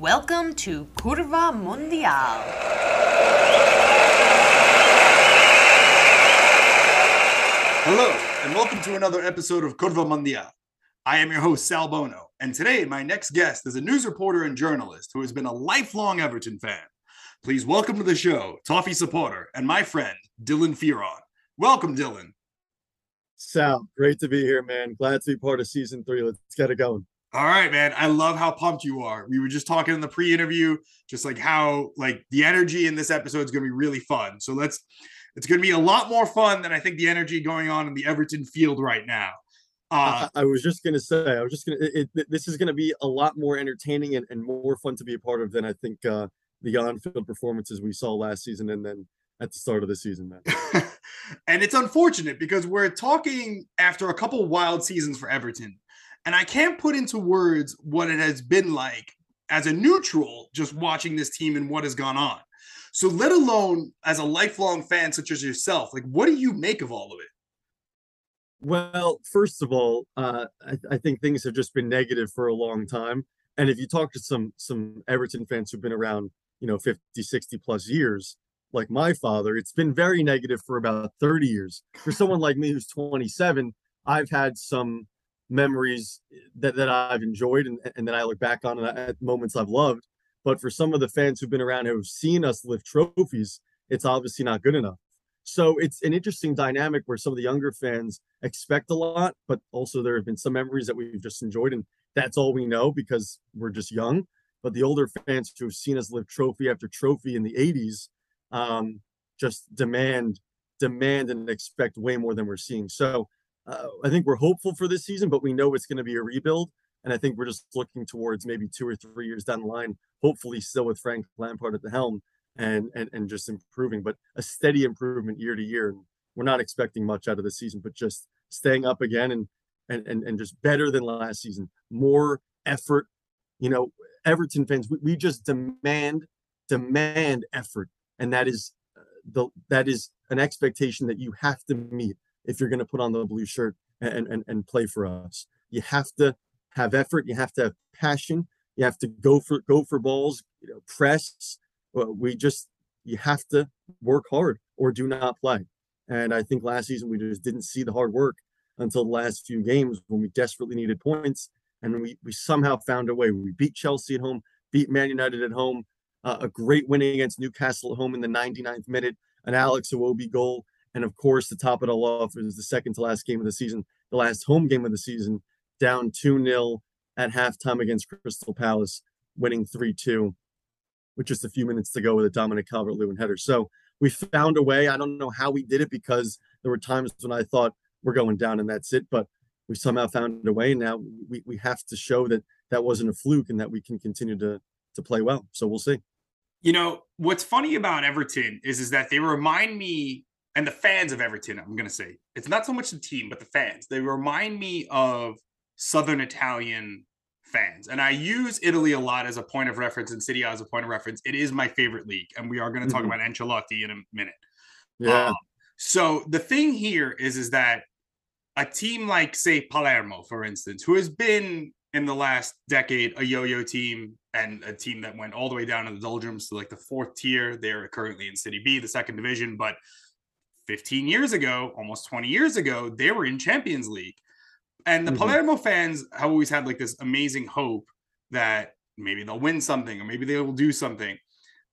[0.00, 2.42] Welcome to Curva Mundial.
[7.84, 8.10] Hello,
[8.42, 10.50] and welcome to another episode of Curva Mundial.
[11.06, 14.42] I am your host, Sal Bono, and today my next guest is a news reporter
[14.42, 16.82] and journalist who has been a lifelong Everton fan.
[17.44, 21.20] Please welcome to the show, Toffee supporter and my friend, Dylan Fearon.
[21.56, 22.32] Welcome, Dylan.
[23.36, 24.96] Sal, great to be here, man.
[24.98, 26.20] Glad to be part of season three.
[26.20, 27.06] Let's get it going.
[27.34, 27.92] All right, man.
[27.96, 29.26] I love how pumped you are.
[29.28, 30.76] We were just talking in the pre-interview,
[31.10, 34.40] just like how like the energy in this episode is going to be really fun.
[34.40, 34.84] So let's
[35.34, 37.88] it's going to be a lot more fun than I think the energy going on
[37.88, 39.30] in the Everton field right now.
[39.90, 42.56] Uh, I, I, was just going to say, I was just going to, this is
[42.56, 45.42] going to be a lot more entertaining and, and, more fun to be a part
[45.42, 46.28] of than I think uh,
[46.62, 49.06] the on-field performances we saw last season and then
[49.40, 50.40] at the start of the season, man.
[51.46, 55.78] and it's unfortunate because we're talking after a couple wild seasons for Everton.
[56.24, 59.12] And I can't put into words what it has been like
[59.50, 62.38] as a neutral just watching this team and what has gone on.
[62.92, 66.80] So, let alone as a lifelong fan such as yourself, like what do you make
[66.80, 67.26] of all of it?
[68.60, 72.54] Well, first of all, uh, I, I, think things have just been negative for a
[72.54, 73.26] long time.
[73.58, 77.00] And if you talk to some some Everton fans who've been around, you know, 50,
[77.20, 78.36] 60 plus years,
[78.72, 81.82] like my father, it's been very negative for about 30 years.
[81.96, 83.74] For someone like me who's 27,
[84.06, 85.08] I've had some
[85.54, 86.20] memories
[86.56, 90.06] that, that I've enjoyed and, and that I look back on at moments I've loved.
[90.44, 94.04] But for some of the fans who've been around who've seen us lift trophies, it's
[94.04, 94.98] obviously not good enough.
[95.44, 99.60] So it's an interesting dynamic where some of the younger fans expect a lot, but
[99.72, 102.90] also there have been some memories that we've just enjoyed, and that's all we know
[102.90, 104.26] because we're just young.
[104.62, 108.08] But the older fans who have seen us lift trophy after trophy in the 80s
[108.50, 109.00] um,
[109.38, 110.40] just demand
[110.80, 112.88] demand and expect way more than we're seeing.
[112.88, 113.28] So
[113.66, 116.16] uh, I think we're hopeful for this season, but we know it's going to be
[116.16, 116.70] a rebuild.
[117.02, 119.96] And I think we're just looking towards maybe two or three years down the line,
[120.22, 122.22] hopefully still with Frank Lampard at the helm
[122.56, 125.90] and and, and just improving, but a steady improvement year to year.
[125.90, 126.00] And
[126.34, 129.48] we're not expecting much out of the season, but just staying up again and
[129.88, 133.06] and and, and just better than last season, more effort.
[133.60, 133.92] You know,
[134.24, 136.26] Everton fans, we, we just demand
[136.68, 141.74] demand effort, and that is uh, the that is an expectation that you have to
[141.74, 145.06] meet if you're going to put on the blue shirt and, and, and play for
[145.06, 145.46] us.
[145.70, 146.36] You have to
[146.70, 147.26] have effort.
[147.26, 148.46] You have to have passion.
[148.76, 150.42] You have to go for go for balls.
[150.60, 151.58] You know, press.
[151.92, 152.68] We just
[153.04, 153.68] you have to
[154.02, 155.66] work hard or do not play.
[156.08, 158.36] And I think last season we just didn't see the hard work
[158.78, 161.48] until the last few games when we desperately needed points,
[161.82, 163.30] and we we somehow found a way.
[163.30, 165.84] We beat Chelsea at home, beat Man United at home,
[166.24, 170.30] uh, a great win against Newcastle at home in the 99th minute, an Alex Iwobi
[170.30, 173.40] goal, and of course, to top it all off, was the second to last game
[173.40, 175.42] of the season, the last home game of the season,
[175.80, 176.82] down 2 0
[177.16, 179.02] at halftime against Crystal Palace,
[179.36, 180.34] winning 3 2
[181.16, 183.36] with just a few minutes to go with a Dominic Calvert Lewin header.
[183.36, 184.88] So we found a way.
[184.88, 187.72] I don't know how we did it because there were times when I thought
[188.02, 189.06] we're going down and that's it.
[189.10, 189.26] But
[189.68, 190.74] we somehow found a way.
[190.74, 193.98] Now we, we have to show that that wasn't a fluke and that we can
[193.98, 194.60] continue to
[194.94, 195.46] to play well.
[195.52, 196.00] So we'll see.
[196.62, 201.12] You know, what's funny about Everton is is that they remind me and the fans
[201.12, 203.86] of Everton, I'm going to say, it's not so much the team, but the fans.
[203.88, 205.36] They remind me of
[205.76, 207.04] Southern Italian
[207.42, 207.88] fans.
[207.88, 210.64] And I use Italy a lot as a point of reference and Serie as a
[210.64, 211.20] point of reference.
[211.24, 212.28] It is my favorite league.
[212.36, 213.12] And we are going to talk mm-hmm.
[213.12, 214.34] about Ancelotti in a minute.
[214.98, 215.28] Yeah.
[215.28, 215.34] Um,
[215.76, 217.82] so the thing here is, is that
[218.56, 223.24] a team like, say, Palermo, for instance, who has been in the last decade a
[223.24, 226.56] yo-yo team and a team that went all the way down to the doldrums to
[226.56, 227.56] like the fourth tier.
[227.56, 229.76] They're currently in Serie B, the second division, but
[230.66, 234.16] 15 years ago, almost 20 years ago, they were in Champions League.
[234.86, 235.22] And the mm-hmm.
[235.22, 237.86] Palermo fans have always had like this amazing hope
[238.30, 241.16] that maybe they'll win something or maybe they will do something.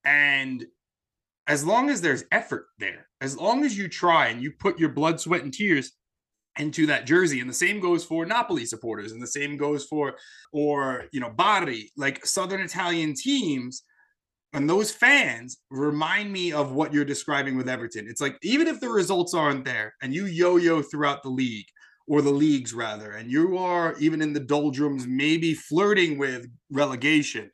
[0.05, 0.65] And
[1.47, 4.89] as long as there's effort there, as long as you try and you put your
[4.89, 5.91] blood, sweat, and tears
[6.57, 10.15] into that jersey, and the same goes for Napoli supporters, and the same goes for,
[10.53, 13.83] or, you know, Bari, like Southern Italian teams
[14.53, 18.07] and those fans remind me of what you're describing with Everton.
[18.07, 21.67] It's like even if the results aren't there and you yo-yo throughout the league
[22.07, 27.49] or the leagues rather, and you are even in the doldrums, maybe flirting with relegation,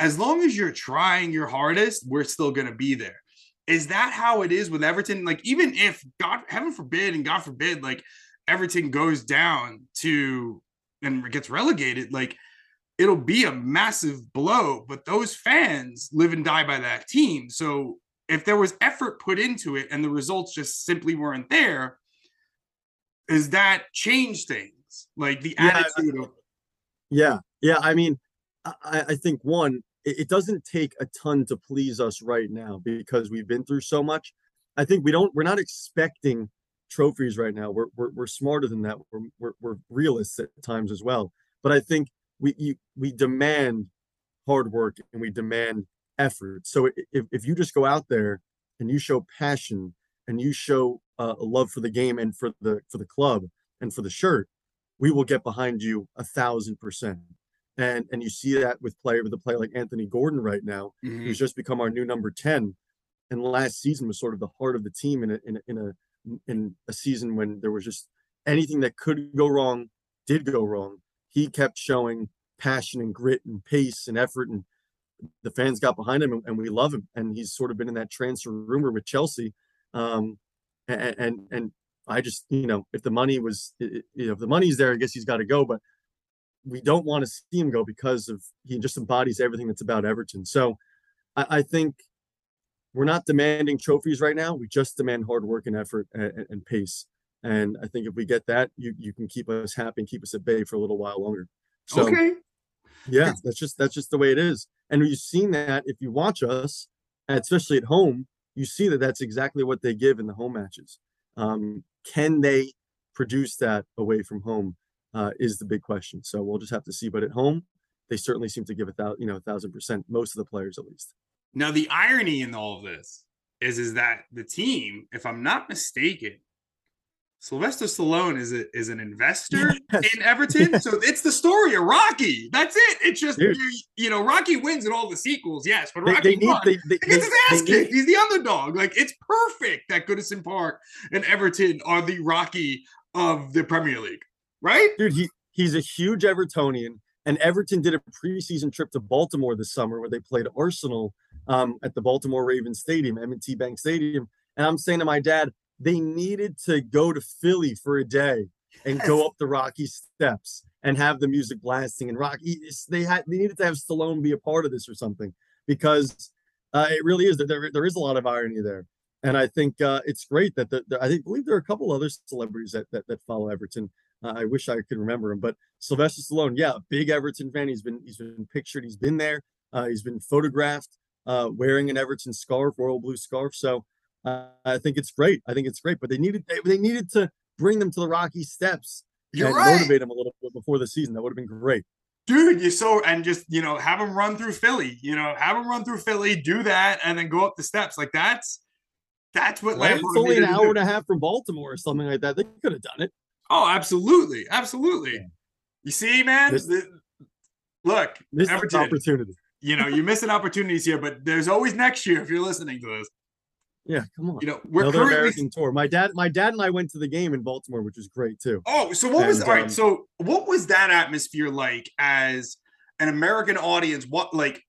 [0.00, 3.20] as long as you're trying your hardest, we're still going to be there.
[3.66, 5.24] Is that how it is with Everton?
[5.24, 8.02] Like even if God, heaven forbid, and God forbid, like
[8.48, 10.60] Everton goes down to
[11.02, 12.36] and gets relegated, like
[13.00, 17.48] it'll be a massive blow, but those fans live and die by that team.
[17.48, 17.96] So
[18.28, 21.96] if there was effort put into it and the results just simply weren't there,
[23.26, 25.08] is that change things?
[25.16, 26.30] Like the yeah, attitude of
[27.08, 27.38] Yeah.
[27.62, 27.78] Yeah.
[27.80, 28.18] I mean,
[28.66, 32.82] I, I think one, it, it doesn't take a ton to please us right now
[32.84, 34.34] because we've been through so much.
[34.76, 36.50] I think we don't we're not expecting
[36.90, 37.70] trophies right now.
[37.70, 38.98] We're we're, we're smarter than that.
[39.10, 41.32] We're, we're we're realists at times as well.
[41.62, 42.08] But I think
[42.40, 43.86] we you, we demand
[44.46, 45.86] hard work and we demand
[46.18, 46.66] effort.
[46.66, 48.40] So if if you just go out there
[48.78, 49.94] and you show passion
[50.26, 53.44] and you show uh, a love for the game and for the for the club
[53.80, 54.48] and for the shirt,
[54.98, 57.18] we will get behind you a thousand percent.
[57.78, 60.94] And and you see that with player with a player like Anthony Gordon right now,
[61.04, 61.24] Mhm.
[61.24, 62.76] who's just become our new number 10
[63.30, 65.60] and last season was sort of the heart of the team in a in a
[65.68, 65.94] in a,
[66.50, 68.08] in a season when there was just
[68.46, 69.88] anything that could go wrong
[70.26, 70.98] did go wrong
[71.30, 72.28] he kept showing
[72.58, 74.64] passion and grit and pace and effort and
[75.42, 77.88] the fans got behind him and, and we love him and he's sort of been
[77.88, 79.54] in that transfer rumor with chelsea
[79.94, 80.38] um
[80.88, 81.72] and and, and
[82.08, 84.96] i just you know if the money was you know if the money's there i
[84.96, 85.80] guess he's got to go but
[86.66, 90.04] we don't want to see him go because of he just embodies everything that's about
[90.04, 90.76] everton so
[91.36, 91.94] i, I think
[92.92, 94.54] we're not demanding trophies right now.
[94.54, 97.06] We just demand hard work and effort and, and pace.
[97.42, 100.22] And I think if we get that, you you can keep us happy and keep
[100.22, 101.48] us at bay for a little while longer.
[101.86, 102.32] So okay.
[103.08, 104.66] yeah, that's just that's just the way it is.
[104.90, 106.88] And you've seen that if you watch us,
[107.28, 110.98] especially at home, you see that that's exactly what they give in the home matches.
[111.36, 112.72] Um, can they
[113.14, 114.76] produce that away from home?
[115.12, 116.22] Uh, is the big question.
[116.22, 117.08] So we'll just have to see.
[117.08, 117.64] But at home,
[118.08, 120.04] they certainly seem to give a thousand, you know, a thousand percent.
[120.08, 121.14] Most of the players, at least.
[121.52, 123.24] Now the irony in all of this
[123.60, 126.38] is is that the team, if I'm not mistaken,
[127.42, 130.04] Sylvester Stallone is a, is an investor Yes.
[130.14, 130.78] in Everton.
[130.80, 132.50] So it's the story of Rocky.
[132.52, 132.98] That's it.
[133.02, 133.56] It's just Dude.
[133.96, 136.60] you, know Rocky wins in all the sequels, yes, but Rocky they need won.
[136.64, 137.92] they, they, He gets his ass they need- kicked.
[137.94, 138.76] He's the underdog.
[138.76, 140.80] Like it's perfect that Goodison Park
[141.12, 142.84] and Everton are the Rocky
[143.14, 144.22] of the Premier League,
[144.60, 144.90] right?
[144.98, 149.72] dude he he's a huge evertonian and everton did a preseason trip to baltimore this
[149.72, 151.12] summer where they played arsenal
[151.48, 155.50] um, at the baltimore ravens stadium m&t bank stadium and i'm saying to my dad
[155.80, 158.46] they needed to go to philly for a day
[158.84, 163.24] and go up the rocky steps and have the music blasting and rocky they had
[163.26, 165.32] they needed to have stallone be a part of this or something
[165.66, 166.30] because
[166.72, 168.86] uh, it really is there, there is a lot of irony there
[169.22, 171.62] and I think uh, it's great that the, the, I think believe there are a
[171.62, 173.90] couple other celebrities that that, that follow Everton.
[174.22, 177.68] Uh, I wish I could remember him, but Sylvester Stallone, yeah, big Everton fan.
[177.68, 178.84] He's been he's been pictured.
[178.84, 179.42] He's been there.
[179.72, 180.96] Uh, he's been photographed
[181.26, 183.54] uh, wearing an Everton scarf, royal blue scarf.
[183.54, 183.84] So
[184.24, 185.42] uh, I think it's great.
[185.46, 185.98] I think it's great.
[186.00, 189.56] But they needed they, they needed to bring them to the Rocky Steps You're and
[189.56, 189.72] right.
[189.76, 191.14] motivate them a little bit before the season.
[191.14, 191.84] That would have been great.
[192.26, 194.98] dude, you're so and just you know have them run through Philly.
[195.02, 197.96] You know, have them run through Philly, do that, and then go up the steps.
[197.98, 198.60] Like that's
[199.34, 199.92] that's what Right?
[199.96, 200.68] It's only an hour do.
[200.70, 202.36] and a half from Baltimore or something like that.
[202.36, 203.12] They could have done it.
[203.48, 205.14] Oh, absolutely, absolutely.
[205.14, 205.26] Yeah.
[205.84, 206.52] You see, man.
[206.52, 207.00] This- the-
[207.84, 208.80] look, Missed Everton.
[208.80, 209.32] opportunity.
[209.60, 212.86] You know, you're missing opportunities here, but there's always next year if you're listening to
[212.98, 213.08] this.
[213.86, 214.38] Yeah, come on.
[214.40, 215.16] You know, we're Another currently.
[215.16, 215.72] American tour.
[215.72, 218.38] My dad, my dad and I went to the game in Baltimore, which was great
[218.38, 218.62] too.
[218.66, 219.64] Oh, so what was all right?
[219.64, 222.56] um, So what was that atmosphere like as
[222.98, 224.06] an American audience?
[224.06, 224.62] What like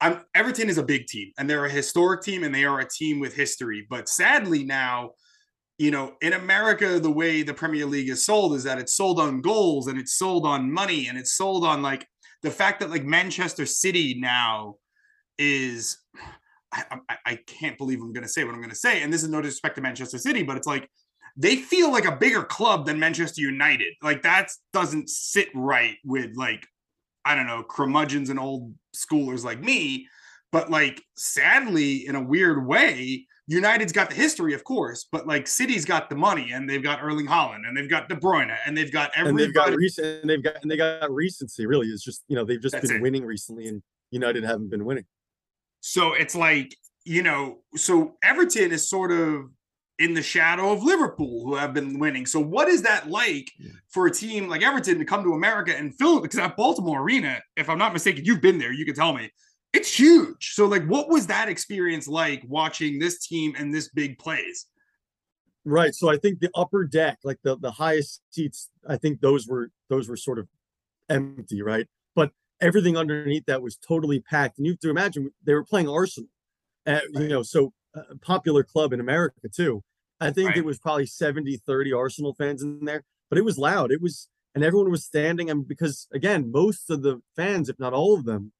[0.00, 2.88] I'm Everton is a big team and they're a historic team and they are a
[2.88, 3.86] team with history.
[3.88, 5.12] But sadly now,
[5.78, 9.18] you know, in America, the way the Premier League is sold is that it's sold
[9.18, 12.06] on goals and it's sold on money and it's sold on like
[12.42, 14.76] the fact that like Manchester City now
[15.38, 15.98] is
[16.72, 19.02] I, I, I can't believe I'm going to say what I'm going to say.
[19.02, 20.88] And this is no disrespect to Manchester City, but it's like
[21.36, 23.94] they feel like a bigger club than Manchester United.
[24.02, 26.66] Like that doesn't sit right with like
[27.24, 30.08] I don't know curmudgeons and old schoolers like me.
[30.50, 35.46] But like sadly, in a weird way, United's got the history, of course, but like
[35.46, 38.76] City's got the money and they've got Erling Haaland and they've got De Bruyne and
[38.76, 41.66] they've got and they've got recent, and they've got, and they got recency.
[41.66, 43.02] Really, it's just you know they've just That's been it.
[43.02, 45.04] winning recently, and United haven't been winning.
[45.82, 49.50] So it's like, you know, so Everton is sort of
[49.98, 52.24] in the shadow of Liverpool, who have been winning.
[52.24, 53.72] So what is that like Yeah.
[53.88, 56.22] for a team like Everton to come to America and fill it?
[56.22, 59.30] Because at Baltimore Arena, if I'm not mistaken, you've been there, you can tell me.
[59.72, 60.52] It's huge.
[60.54, 64.66] So like what was that experience like watching this team and this big plays?
[65.64, 65.94] Right.
[65.94, 69.70] So I think the upper deck, like the the highest seats, I think those were
[69.88, 70.46] those were sort of
[71.08, 71.88] empty, right?
[72.62, 76.30] Everything underneath that was totally packed, and you have to imagine they were playing Arsenal,
[76.86, 79.82] uh, you know, so uh, popular club in America too.
[80.20, 80.58] I think Right.
[80.58, 83.90] it was probably 70, 30 Arsenal fans in there, but it was loud.
[83.90, 85.50] It was, and everyone was standing.
[85.50, 88.52] And because again, most of the fans, if not all of them,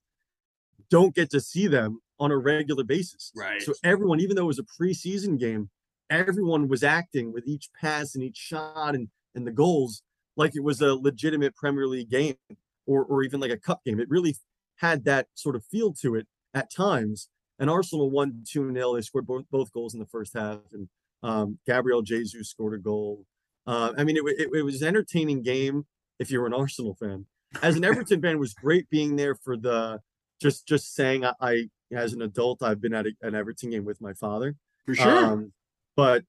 [0.91, 3.33] don't get to see them on a regular basis.
[3.35, 3.63] Right.
[3.63, 5.71] So everyone, even though it was a preseason game,
[6.11, 10.03] everyone was acting with each pass and each shot and, and the goals
[10.37, 12.37] like it was a legitimate Premier League game
[12.87, 14.01] or, or even like a cup game.
[14.01, 14.37] It really
[14.77, 17.29] had that sort of feel to it at times.
[17.59, 18.95] And Arsenal won 2 0.
[18.95, 20.59] They scored both, both goals in the first half.
[20.73, 20.89] And
[21.23, 23.25] um, Gabriel Jesus scored a goal.
[23.67, 25.87] Uh, I mean, it, it, it, was an entertaining game
[26.19, 27.27] if you're an Arsenal fan.
[27.63, 30.01] As an Everton fan, it was great being there for the
[30.41, 33.85] just just saying I, I as an adult I've been at a, an Everton game
[33.85, 34.57] with my father.
[34.85, 35.25] For sure.
[35.25, 35.53] Um,
[35.95, 36.25] but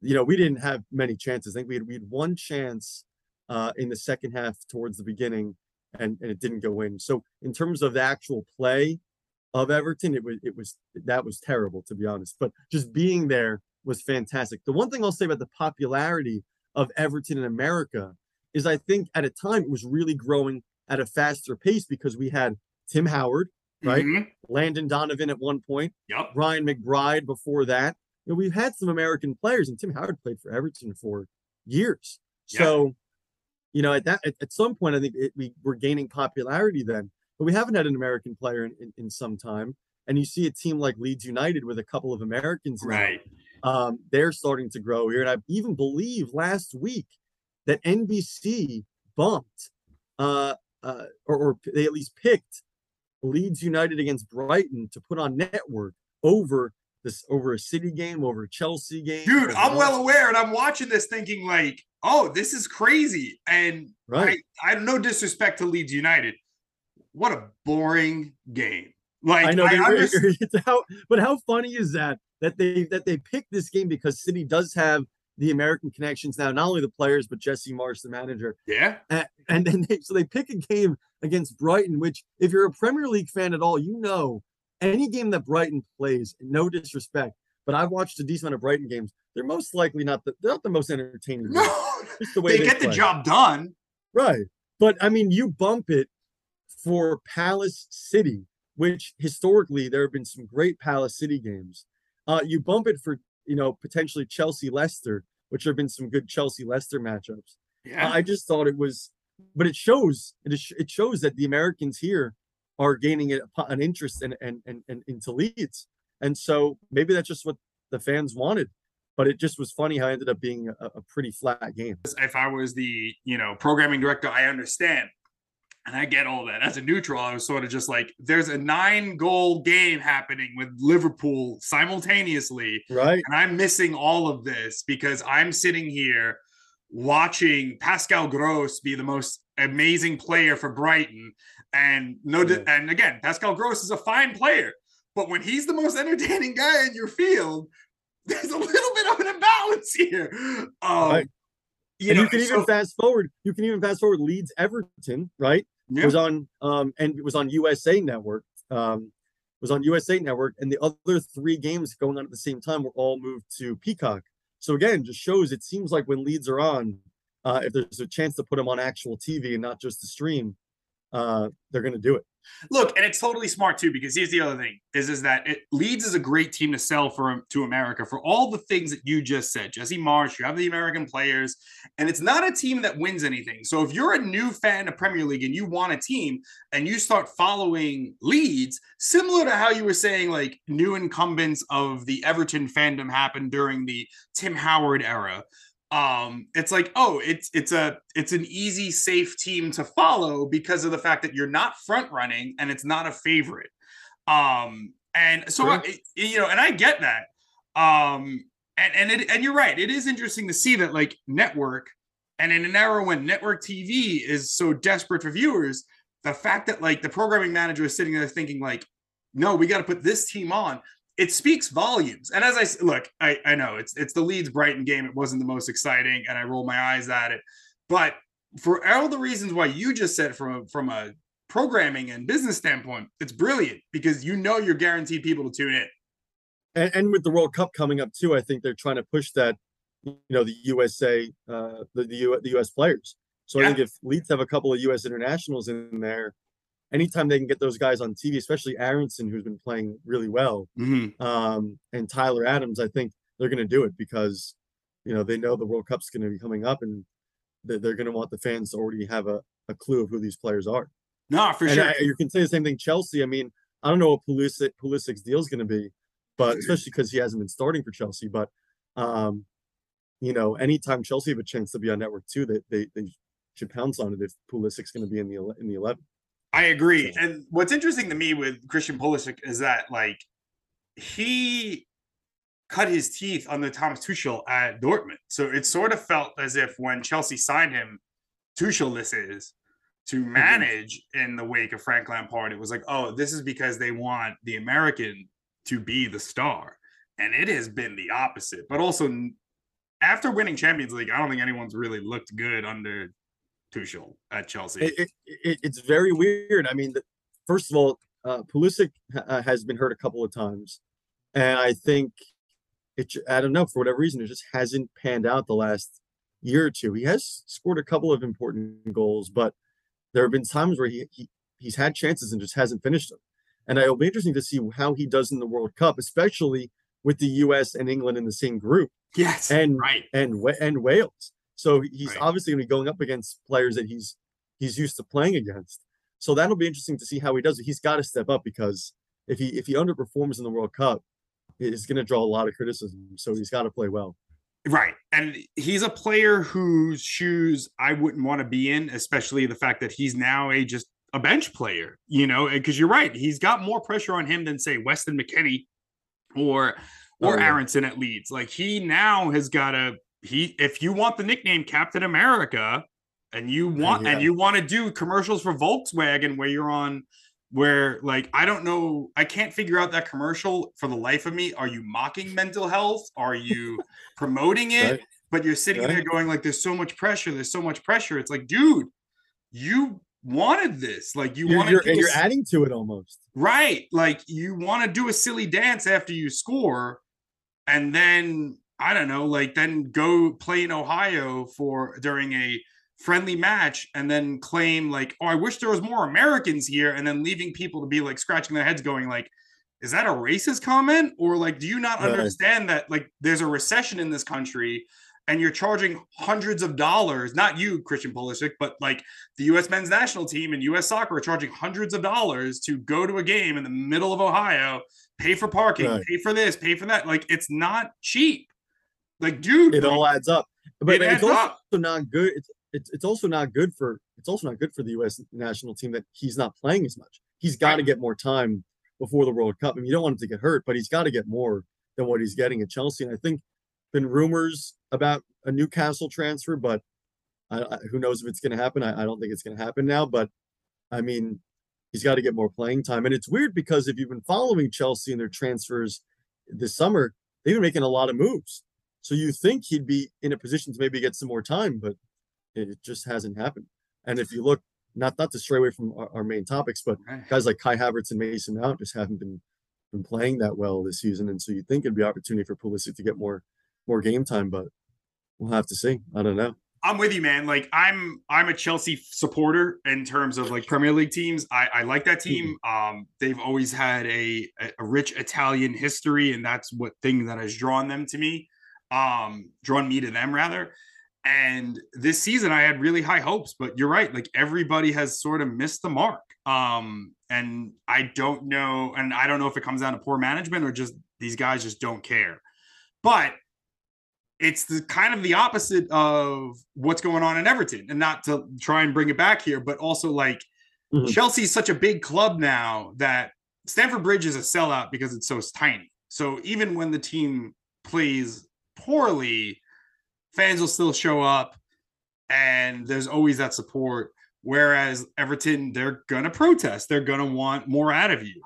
[0.00, 1.56] you know, we didn't have many chances.
[1.56, 3.04] I think we had we had one chance
[3.48, 5.56] uh, in the second half towards the beginning,
[5.98, 6.98] and, and it didn't go in.
[6.98, 9.00] So in terms of the actual play
[9.54, 12.36] of Everton, it was it was that was terrible to be honest.
[12.38, 14.64] But just being there was fantastic.
[14.64, 18.14] The one thing I'll say about the popularity of Everton in America
[18.52, 22.16] is I think at a time it was really growing at a faster pace because
[22.16, 22.56] we had
[22.88, 23.48] Tim Howard,
[23.82, 24.04] right?
[24.04, 24.22] Mm-hmm.
[24.48, 25.92] Landon Donovan at one point.
[26.08, 26.30] Yep.
[26.34, 27.96] Brian McBride before that.
[28.24, 31.26] You know, we've had some American players, and Tim Howard played for Everton for
[31.64, 32.18] years.
[32.48, 32.60] Yeah.
[32.60, 32.94] So,
[33.76, 36.82] you know, at that at, at some point, I think it, we were gaining popularity
[36.82, 39.76] then, but we haven't had an American player in, in, in, some time.
[40.06, 43.20] And you see a team like Leeds United with a couple of Americans, right?
[43.62, 47.04] Now, um, they're starting to grow here, and I even believe last week
[47.66, 49.68] that NBC bumped,
[50.18, 52.62] uh, uh, or, or they at least picked
[53.22, 55.92] Leeds United against Brighton to put on network
[56.22, 56.72] over
[57.04, 59.26] this over a City game, over a Chelsea game.
[59.26, 63.40] Dude, I'm well aware, and I'm watching this thinking like, oh, this is crazy.
[63.48, 64.38] And right.
[64.62, 66.34] I, I no disrespect to Leeds United.
[67.12, 68.92] What a boring game.
[69.22, 70.08] Like I know, I
[70.66, 74.44] how, but how funny is that that they that they picked this game because City
[74.44, 75.04] does have
[75.38, 78.56] the American connections now, not only the players but Jesse Marsch, the manager.
[78.66, 82.66] Yeah, and, and then they, so they pick a game against Brighton, which if you're
[82.66, 84.42] a Premier League fan at all, you know
[84.80, 87.32] any game that Brighton plays, no disrespect,
[87.64, 89.12] but I've watched a decent amount of Brighton games.
[89.36, 91.50] They're most likely not the they're not the most entertaining.
[91.50, 91.62] No,
[92.34, 92.86] the way they, they get play.
[92.88, 93.74] the job done.
[94.14, 94.46] Right.
[94.80, 96.08] But I mean, you bump it
[96.82, 101.84] for Palace City, which historically there have been some great Palace City games.
[102.26, 106.26] Uh, you bump it for you know potentially Chelsea Leicester, which have been some good
[106.28, 107.56] Chelsea Leicester matchups.
[107.84, 108.10] Yeah.
[108.10, 109.10] I just thought it was,
[109.54, 112.34] but it shows it is it shows that the Americans here
[112.78, 115.88] are gaining an interest in and and, and into Leeds.
[116.22, 117.56] And so maybe that's just what
[117.90, 118.70] the fans wanted.
[119.16, 121.96] But it just was funny how it ended up being a, a pretty flat game.
[122.18, 125.08] If I was the you know programming director, I understand
[125.86, 126.62] and I get all that.
[126.62, 130.54] As a neutral, I was sort of just like, there's a nine goal game happening
[130.56, 132.82] with Liverpool simultaneously.
[132.90, 133.22] Right.
[133.26, 136.38] And I'm missing all of this because I'm sitting here
[136.90, 141.32] watching Pascal Gross be the most amazing player for Brighton.
[141.72, 142.58] And no, yeah.
[142.66, 144.72] and again, Pascal Gross is a fine player,
[145.14, 147.68] but when he's the most entertaining guy in your field,
[148.42, 150.30] there's a little bit of an imbalance here.
[150.82, 151.28] Um, right.
[151.98, 153.30] You, know, you can even fast forward.
[153.44, 155.66] You can even fast forward Leeds Everton, right?
[155.88, 156.04] Yeah.
[156.04, 158.44] Was on um and it was on USA Network.
[158.70, 159.12] Um,
[159.60, 162.82] was on USA Network, and the other three games going on at the same time
[162.82, 164.22] were all moved to Peacock.
[164.58, 166.98] So again, just shows it seems like when Leeds are on,
[167.44, 170.06] uh, if there's a chance to put them on actual TV and not just the
[170.06, 170.56] stream,
[171.12, 172.24] uh, they're going to do it.
[172.70, 175.60] Look, and it's totally smart too because here's the other thing: is is that it
[175.72, 178.90] Leeds is a great team to sell for um, to America for all the things
[178.90, 179.72] that you just said.
[179.72, 181.56] Jesse Marsch, you have the American players,
[181.98, 183.64] and it's not a team that wins anything.
[183.64, 186.40] So if you're a new fan of Premier League and you want a team
[186.72, 192.06] and you start following Leeds, similar to how you were saying, like new incumbents of
[192.06, 195.44] the Everton fandom happened during the Tim Howard era
[195.92, 200.84] um it's like oh it's it's a it's an easy safe team to follow because
[200.84, 203.70] of the fact that you're not front running and it's not a favorite
[204.26, 205.72] um and so sure.
[205.72, 207.26] I, you know and i get that
[207.80, 208.44] um
[208.76, 211.88] and and it and you're right it is interesting to see that like network
[212.40, 215.84] and in an era when network tv is so desperate for viewers
[216.24, 218.84] the fact that like the programming manager is sitting there thinking like
[219.34, 220.80] no we got to put this team on
[221.16, 222.30] it speaks volumes.
[222.30, 225.06] And as I look, I, I know it's it's the Leeds Brighton game.
[225.06, 227.40] It wasn't the most exciting, and I roll my eyes at it.
[227.88, 228.14] But
[228.58, 231.12] for all the reasons why you just said from a, from a
[231.48, 235.86] programming and business standpoint, it's brilliant because you know you're guaranteed people to tune in.
[236.74, 239.32] And, and with the World Cup coming up too, I think they're trying to push
[239.32, 239.56] that.
[240.04, 243.16] You know, the USA, uh, the the, U, the US players.
[243.46, 243.64] So yeah.
[243.64, 246.34] I think if Leeds have a couple of US internationals in there,
[246.92, 250.68] anytime they can get those guys on TV, especially Aaronson, who's been playing really well,
[250.78, 251.20] mm-hmm.
[251.22, 254.54] um, and Tyler Adams, I think they're going to do it because
[255.04, 257.04] you know they know the World Cup's going to be coming up, and
[257.64, 260.20] they're, they're going to want the fans to already have a, a clue of who
[260.20, 260.88] these players are.
[261.28, 261.84] No, for and sure.
[261.84, 262.78] I, you can say the same thing.
[262.78, 263.22] Chelsea.
[263.22, 263.52] I mean,
[263.82, 265.90] I don't know what Pulisic Pulisic's deal is going to be,
[266.38, 268.28] but especially because he hasn't been starting for Chelsea.
[268.28, 268.48] But
[268.96, 269.44] um,
[270.20, 273.12] you know, anytime Chelsea have a chance to be on network too, they they, they
[273.54, 276.04] should pounce on it if Pulisic's going to be in the in the eleven.
[276.52, 277.12] I agree.
[277.18, 280.18] And what's interesting to me with Christian Pulisic is that like
[280.96, 281.86] he
[282.68, 285.18] cut his teeth on the Thomas Tuchel at Dortmund.
[285.28, 288.00] So it sort of felt as if when Chelsea signed him,
[288.58, 289.52] Tuchel this is
[290.08, 290.32] to Mm-hmm.
[290.32, 292.52] manage in the wake of Frank Lampard.
[292.52, 295.28] It was like, oh, this is because they want the American
[295.66, 296.78] to be the star.
[297.18, 298.66] And it has been the opposite.
[298.68, 299.10] But also
[300.00, 303.12] after winning Champions League, I don't think anyone's really looked good under
[303.76, 304.84] Tuchel at Chelsea.
[304.84, 306.66] It, it, it, it's very weird.
[306.66, 307.02] I mean, the,
[307.46, 310.80] first of all, uh, Pulisic uh, has been hurt a couple of times,
[311.34, 312.12] and I think
[312.96, 313.14] it.
[313.28, 316.00] I don't know for whatever reason, it just hasn't panned out the last
[316.42, 316.92] year or two.
[316.94, 319.54] He has scored a couple of important goals, but
[320.12, 321.28] there have been times where he, he
[321.58, 323.18] he's had chances and just hasn't finished them.
[323.68, 326.70] And it'll be interesting to see how he does in the World Cup, especially
[327.02, 327.74] with the U.S.
[327.74, 329.50] and England in the same group yes.
[329.50, 330.04] and right.
[330.12, 331.32] and and Wales.
[331.56, 332.18] So he's Right.
[332.20, 334.16] obviously going to be going up against players that he's
[334.58, 335.82] he's used to playing against.
[336.18, 337.64] So that'll be interesting to see how he does it.
[337.64, 338.92] He's got to step up because
[339.28, 341.02] if he if he underperforms in the World Cup,
[341.58, 343.08] it's going to draw a lot of criticism.
[343.16, 344.16] So he's got to play well.
[344.68, 344.94] Right.
[345.12, 349.80] And he's a player whose shoes I wouldn't want to be in, especially the fact
[349.80, 353.14] that he's now a just a bench player, you know, because you're right.
[353.14, 355.66] He's got more pressure on him than say Weston McKennie
[356.34, 356.76] or
[357.20, 357.46] or Oh, yeah.
[357.46, 358.30] Aaronson at Leeds.
[358.30, 359.96] Like he now has got to
[360.26, 362.84] he if you want the nickname Captain America
[363.32, 364.10] and you want Yeah.
[364.12, 367.04] and you want to do commercials for Volkswagen where you're on
[367.52, 371.34] where like I don't know, I can't figure out that commercial for the life of
[371.34, 371.52] me.
[371.54, 373.08] Are you mocking mental health?
[373.16, 373.78] Are you
[374.16, 374.90] promoting it?
[374.90, 375.00] Right.
[375.30, 375.88] But you're sitting Right.
[375.94, 377.32] there going like, "There's so much pressure.
[377.32, 378.86] There's so much pressure." It's like, dude,
[379.52, 381.14] you wanted this.
[381.16, 383.18] Like you wanted you're, you're adding to it almost.
[383.34, 383.86] Right.
[383.92, 387.00] Like you want to do a silly dance after you score
[387.66, 392.60] and then I don't know, like then go play in Ohio for during a
[392.98, 397.06] friendly match and then claim like, "Oh, I wish there was more Americans here," and
[397.06, 399.30] then leaving people to be like scratching their heads going like,
[399.82, 402.10] "Is that a racist comment?" Or like, "Do you not Right.
[402.10, 404.86] understand that like there's a recession in this country?"
[405.28, 409.02] And you're charging hundreds of dollars, not you, Christian Pulisic, but like
[409.38, 409.68] the U.S.
[409.68, 410.86] men's national team and U.S.
[410.86, 414.20] soccer are charging hundreds of dollars to go to a game in the middle of
[414.20, 414.82] Ohio,
[415.18, 416.02] pay for parking, Right.
[416.08, 417.06] pay for this, pay for that.
[417.08, 418.46] Like it's not cheap.
[419.20, 420.46] Like, dude, It all adds up.
[420.80, 421.60] But it it's adds also up.
[421.72, 422.32] not good.
[422.36, 425.20] It's, it's it's also not good for it's also not good for the U.S.
[425.32, 427.20] national team that he's not playing as much.
[427.38, 428.64] He's got to get more time
[428.98, 429.74] before the World Cup.
[429.74, 431.64] I mean, you don't want him to get hurt, but he's got to get more
[431.96, 433.04] than what he's getting at Chelsea.
[433.04, 433.40] And I think
[433.92, 436.82] been rumors about a Newcastle transfer, but
[437.50, 438.82] I, I, who knows if it's going to happen?
[438.82, 440.04] I, I don't think it's going to happen now.
[440.06, 440.28] But
[440.90, 441.40] I mean,
[441.92, 443.06] he's got to get more playing time.
[443.06, 446.02] And it's weird because if you've been following Chelsea and their transfers
[446.48, 448.62] this summer, they've been making a lot of moves.
[449.06, 451.94] So you think he'd be in a position to maybe get some more time, but
[452.56, 453.66] it just hasn't happened.
[454.04, 454.62] And if you look,
[454.96, 457.22] not not to stray away from our, our main topics, but Right.
[457.28, 459.42] guys like Kai Havertz and Mason Mount just haven't been
[459.92, 461.28] been playing that well this season.
[461.28, 463.44] And so you think it'd be opportunity for Pulisic to get more
[463.86, 464.66] more game time, but
[465.38, 466.00] we'll have to see.
[466.12, 466.56] I don't know.
[466.82, 467.46] I'm with you, man.
[467.46, 471.46] Like I'm I'm a Chelsea supporter in terms of like Premier League teams.
[471.52, 472.56] I, I like that team.
[472.64, 474.48] Um, they've always had a,
[474.80, 478.48] a rich Italian history, and that's what thing that has drawn them to me.
[478.96, 480.72] Um, drawn me to them rather.
[481.24, 485.40] And this season I had really high hopes, but you're right, like everybody has sort
[485.42, 486.20] of missed the mark.
[486.46, 490.18] Um, and I don't know, and I don't know if it comes down to poor
[490.18, 492.40] management or just these guys just don't care.
[493.02, 493.32] But
[494.38, 497.86] it's the kind of the opposite of what's going on in Everton.
[497.90, 500.40] And not to try and bring it back here, but also like
[500.92, 501.12] Mhm.
[501.12, 503.32] Chelsea's such a big club now that
[503.66, 505.90] Stamford Bridge is a sellout because it's so tiny.
[506.08, 508.45] So even when the team plays
[508.76, 509.60] poorly,
[510.34, 511.56] fans will still show up
[512.30, 514.12] and there's always that support.
[514.42, 518.40] Whereas Everton, they're gonna protest, they're gonna want more out of you.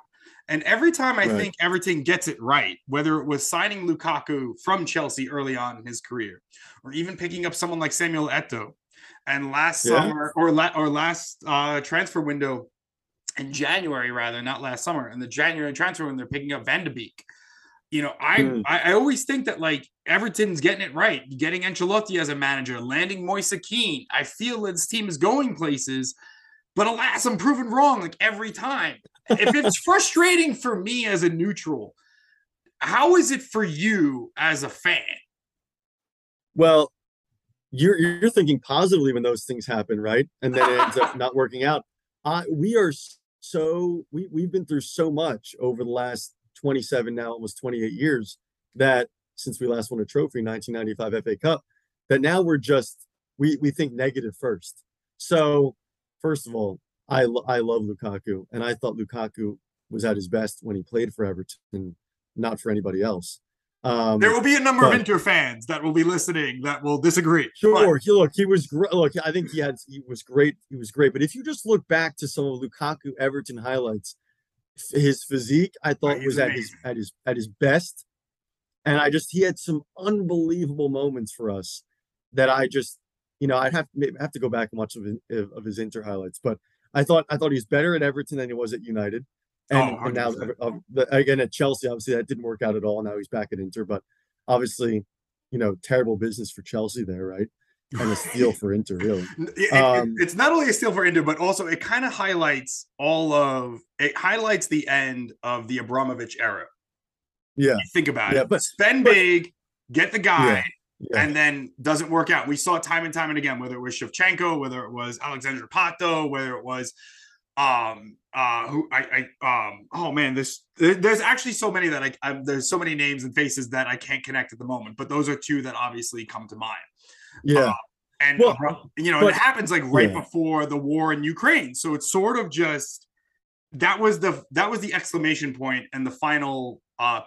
[0.49, 1.37] And every time I Right.
[1.37, 5.87] think Everton gets it right, whether it was signing Lukaku from Chelsea early on in
[5.87, 6.43] his career,
[6.83, 8.75] or even picking up someone like Samuel Eto'o,
[9.27, 10.01] and last Yeah.
[10.01, 12.69] summer or la- or last uh, transfer window
[13.37, 16.83] in January, rather not last summer, in the January transfer when they're picking up Van
[16.83, 17.25] de Beek.
[17.91, 18.61] You know, I, Hmm.
[18.67, 22.81] I I always think that like Everton's getting it right, getting Ancelotti as a manager,
[22.81, 24.07] landing Moise Kean.
[24.11, 26.15] I feel that this team is going places,
[26.77, 28.97] but alas, I'm proven wrong like every time.
[29.29, 31.95] if it's frustrating for me as a neutral,
[32.79, 35.03] how is it for you as a fan?
[36.55, 36.93] Well,
[37.71, 40.29] you're you're thinking positively when those things happen, right?
[40.43, 41.85] And then it ends up not working out.
[42.25, 42.93] I we are
[43.41, 48.39] so we we've been through so much over the last 27 now almost 28 years
[48.75, 51.65] that since we last won a trophy 1995 FA Cup
[52.09, 53.07] that now we're just
[53.39, 54.85] we we think negative first.
[55.17, 55.75] So
[56.21, 59.59] first of all, I I love Lukaku, and I thought Lukaku
[59.91, 61.97] was at his best when he played for Everton,
[62.37, 63.41] not for anybody else.
[63.83, 66.83] Um, there will be a number but, of Inter fans that will be listening that
[66.83, 67.51] will disagree.
[67.55, 68.03] Sure, but.
[68.03, 68.93] he, look, he was great.
[68.93, 70.57] Look, I think he had he was great.
[70.69, 71.15] He was great.
[71.15, 74.17] But if you just look back to some of Lukaku Everton highlights,
[74.91, 76.51] his physique I thought right, was amazing.
[76.51, 78.07] at his at his at his best,
[78.85, 81.83] and I just he had some unbelievable moments for us
[82.33, 82.99] that I just
[83.39, 85.19] you know I'd have to have to go back and watch of his,
[85.55, 86.41] of his Inter highlights.
[86.43, 86.59] But
[86.95, 89.27] I thought I thought he was better at Everton than he was at United.
[89.71, 93.03] And, oh, and now uh, again at Chelsea, obviously that didn't work out at all.
[93.03, 94.03] Now he's back at Inter, but
[94.49, 95.05] obviously,
[95.53, 97.47] you know, terrible business for Chelsea there, right?
[97.99, 99.27] And a steal for Inter, really.
[99.57, 102.87] It, um, it's not only a steal for Inter, but also it kind of highlights
[102.99, 106.67] all of it highlights the end of the Abramovich era.
[107.57, 108.49] Yeah, think about yeah, it.
[108.49, 109.53] But spend but, big,
[109.91, 110.55] get the guy.
[110.55, 110.63] Yeah.
[111.11, 111.23] Yeah.
[111.23, 112.47] and then doesn't work out.
[112.47, 115.19] We saw it time and time and again, whether it was Shevchenko, whether it was
[115.23, 116.93] Alexandre Pato, whether it was
[117.57, 122.13] um uh who I, I um oh man this there's actually so many that I,
[122.23, 125.09] I, there's so many names and faces that I can't connect at the moment but
[125.09, 126.79] those are two that obviously come to mind
[127.45, 127.75] yeah uh,
[128.21, 130.21] and well, you know but, it happens like right yeah.
[130.21, 133.07] before the war in Ukraine so it's sort of just
[133.73, 137.21] that was the that was the exclamation point and the final uh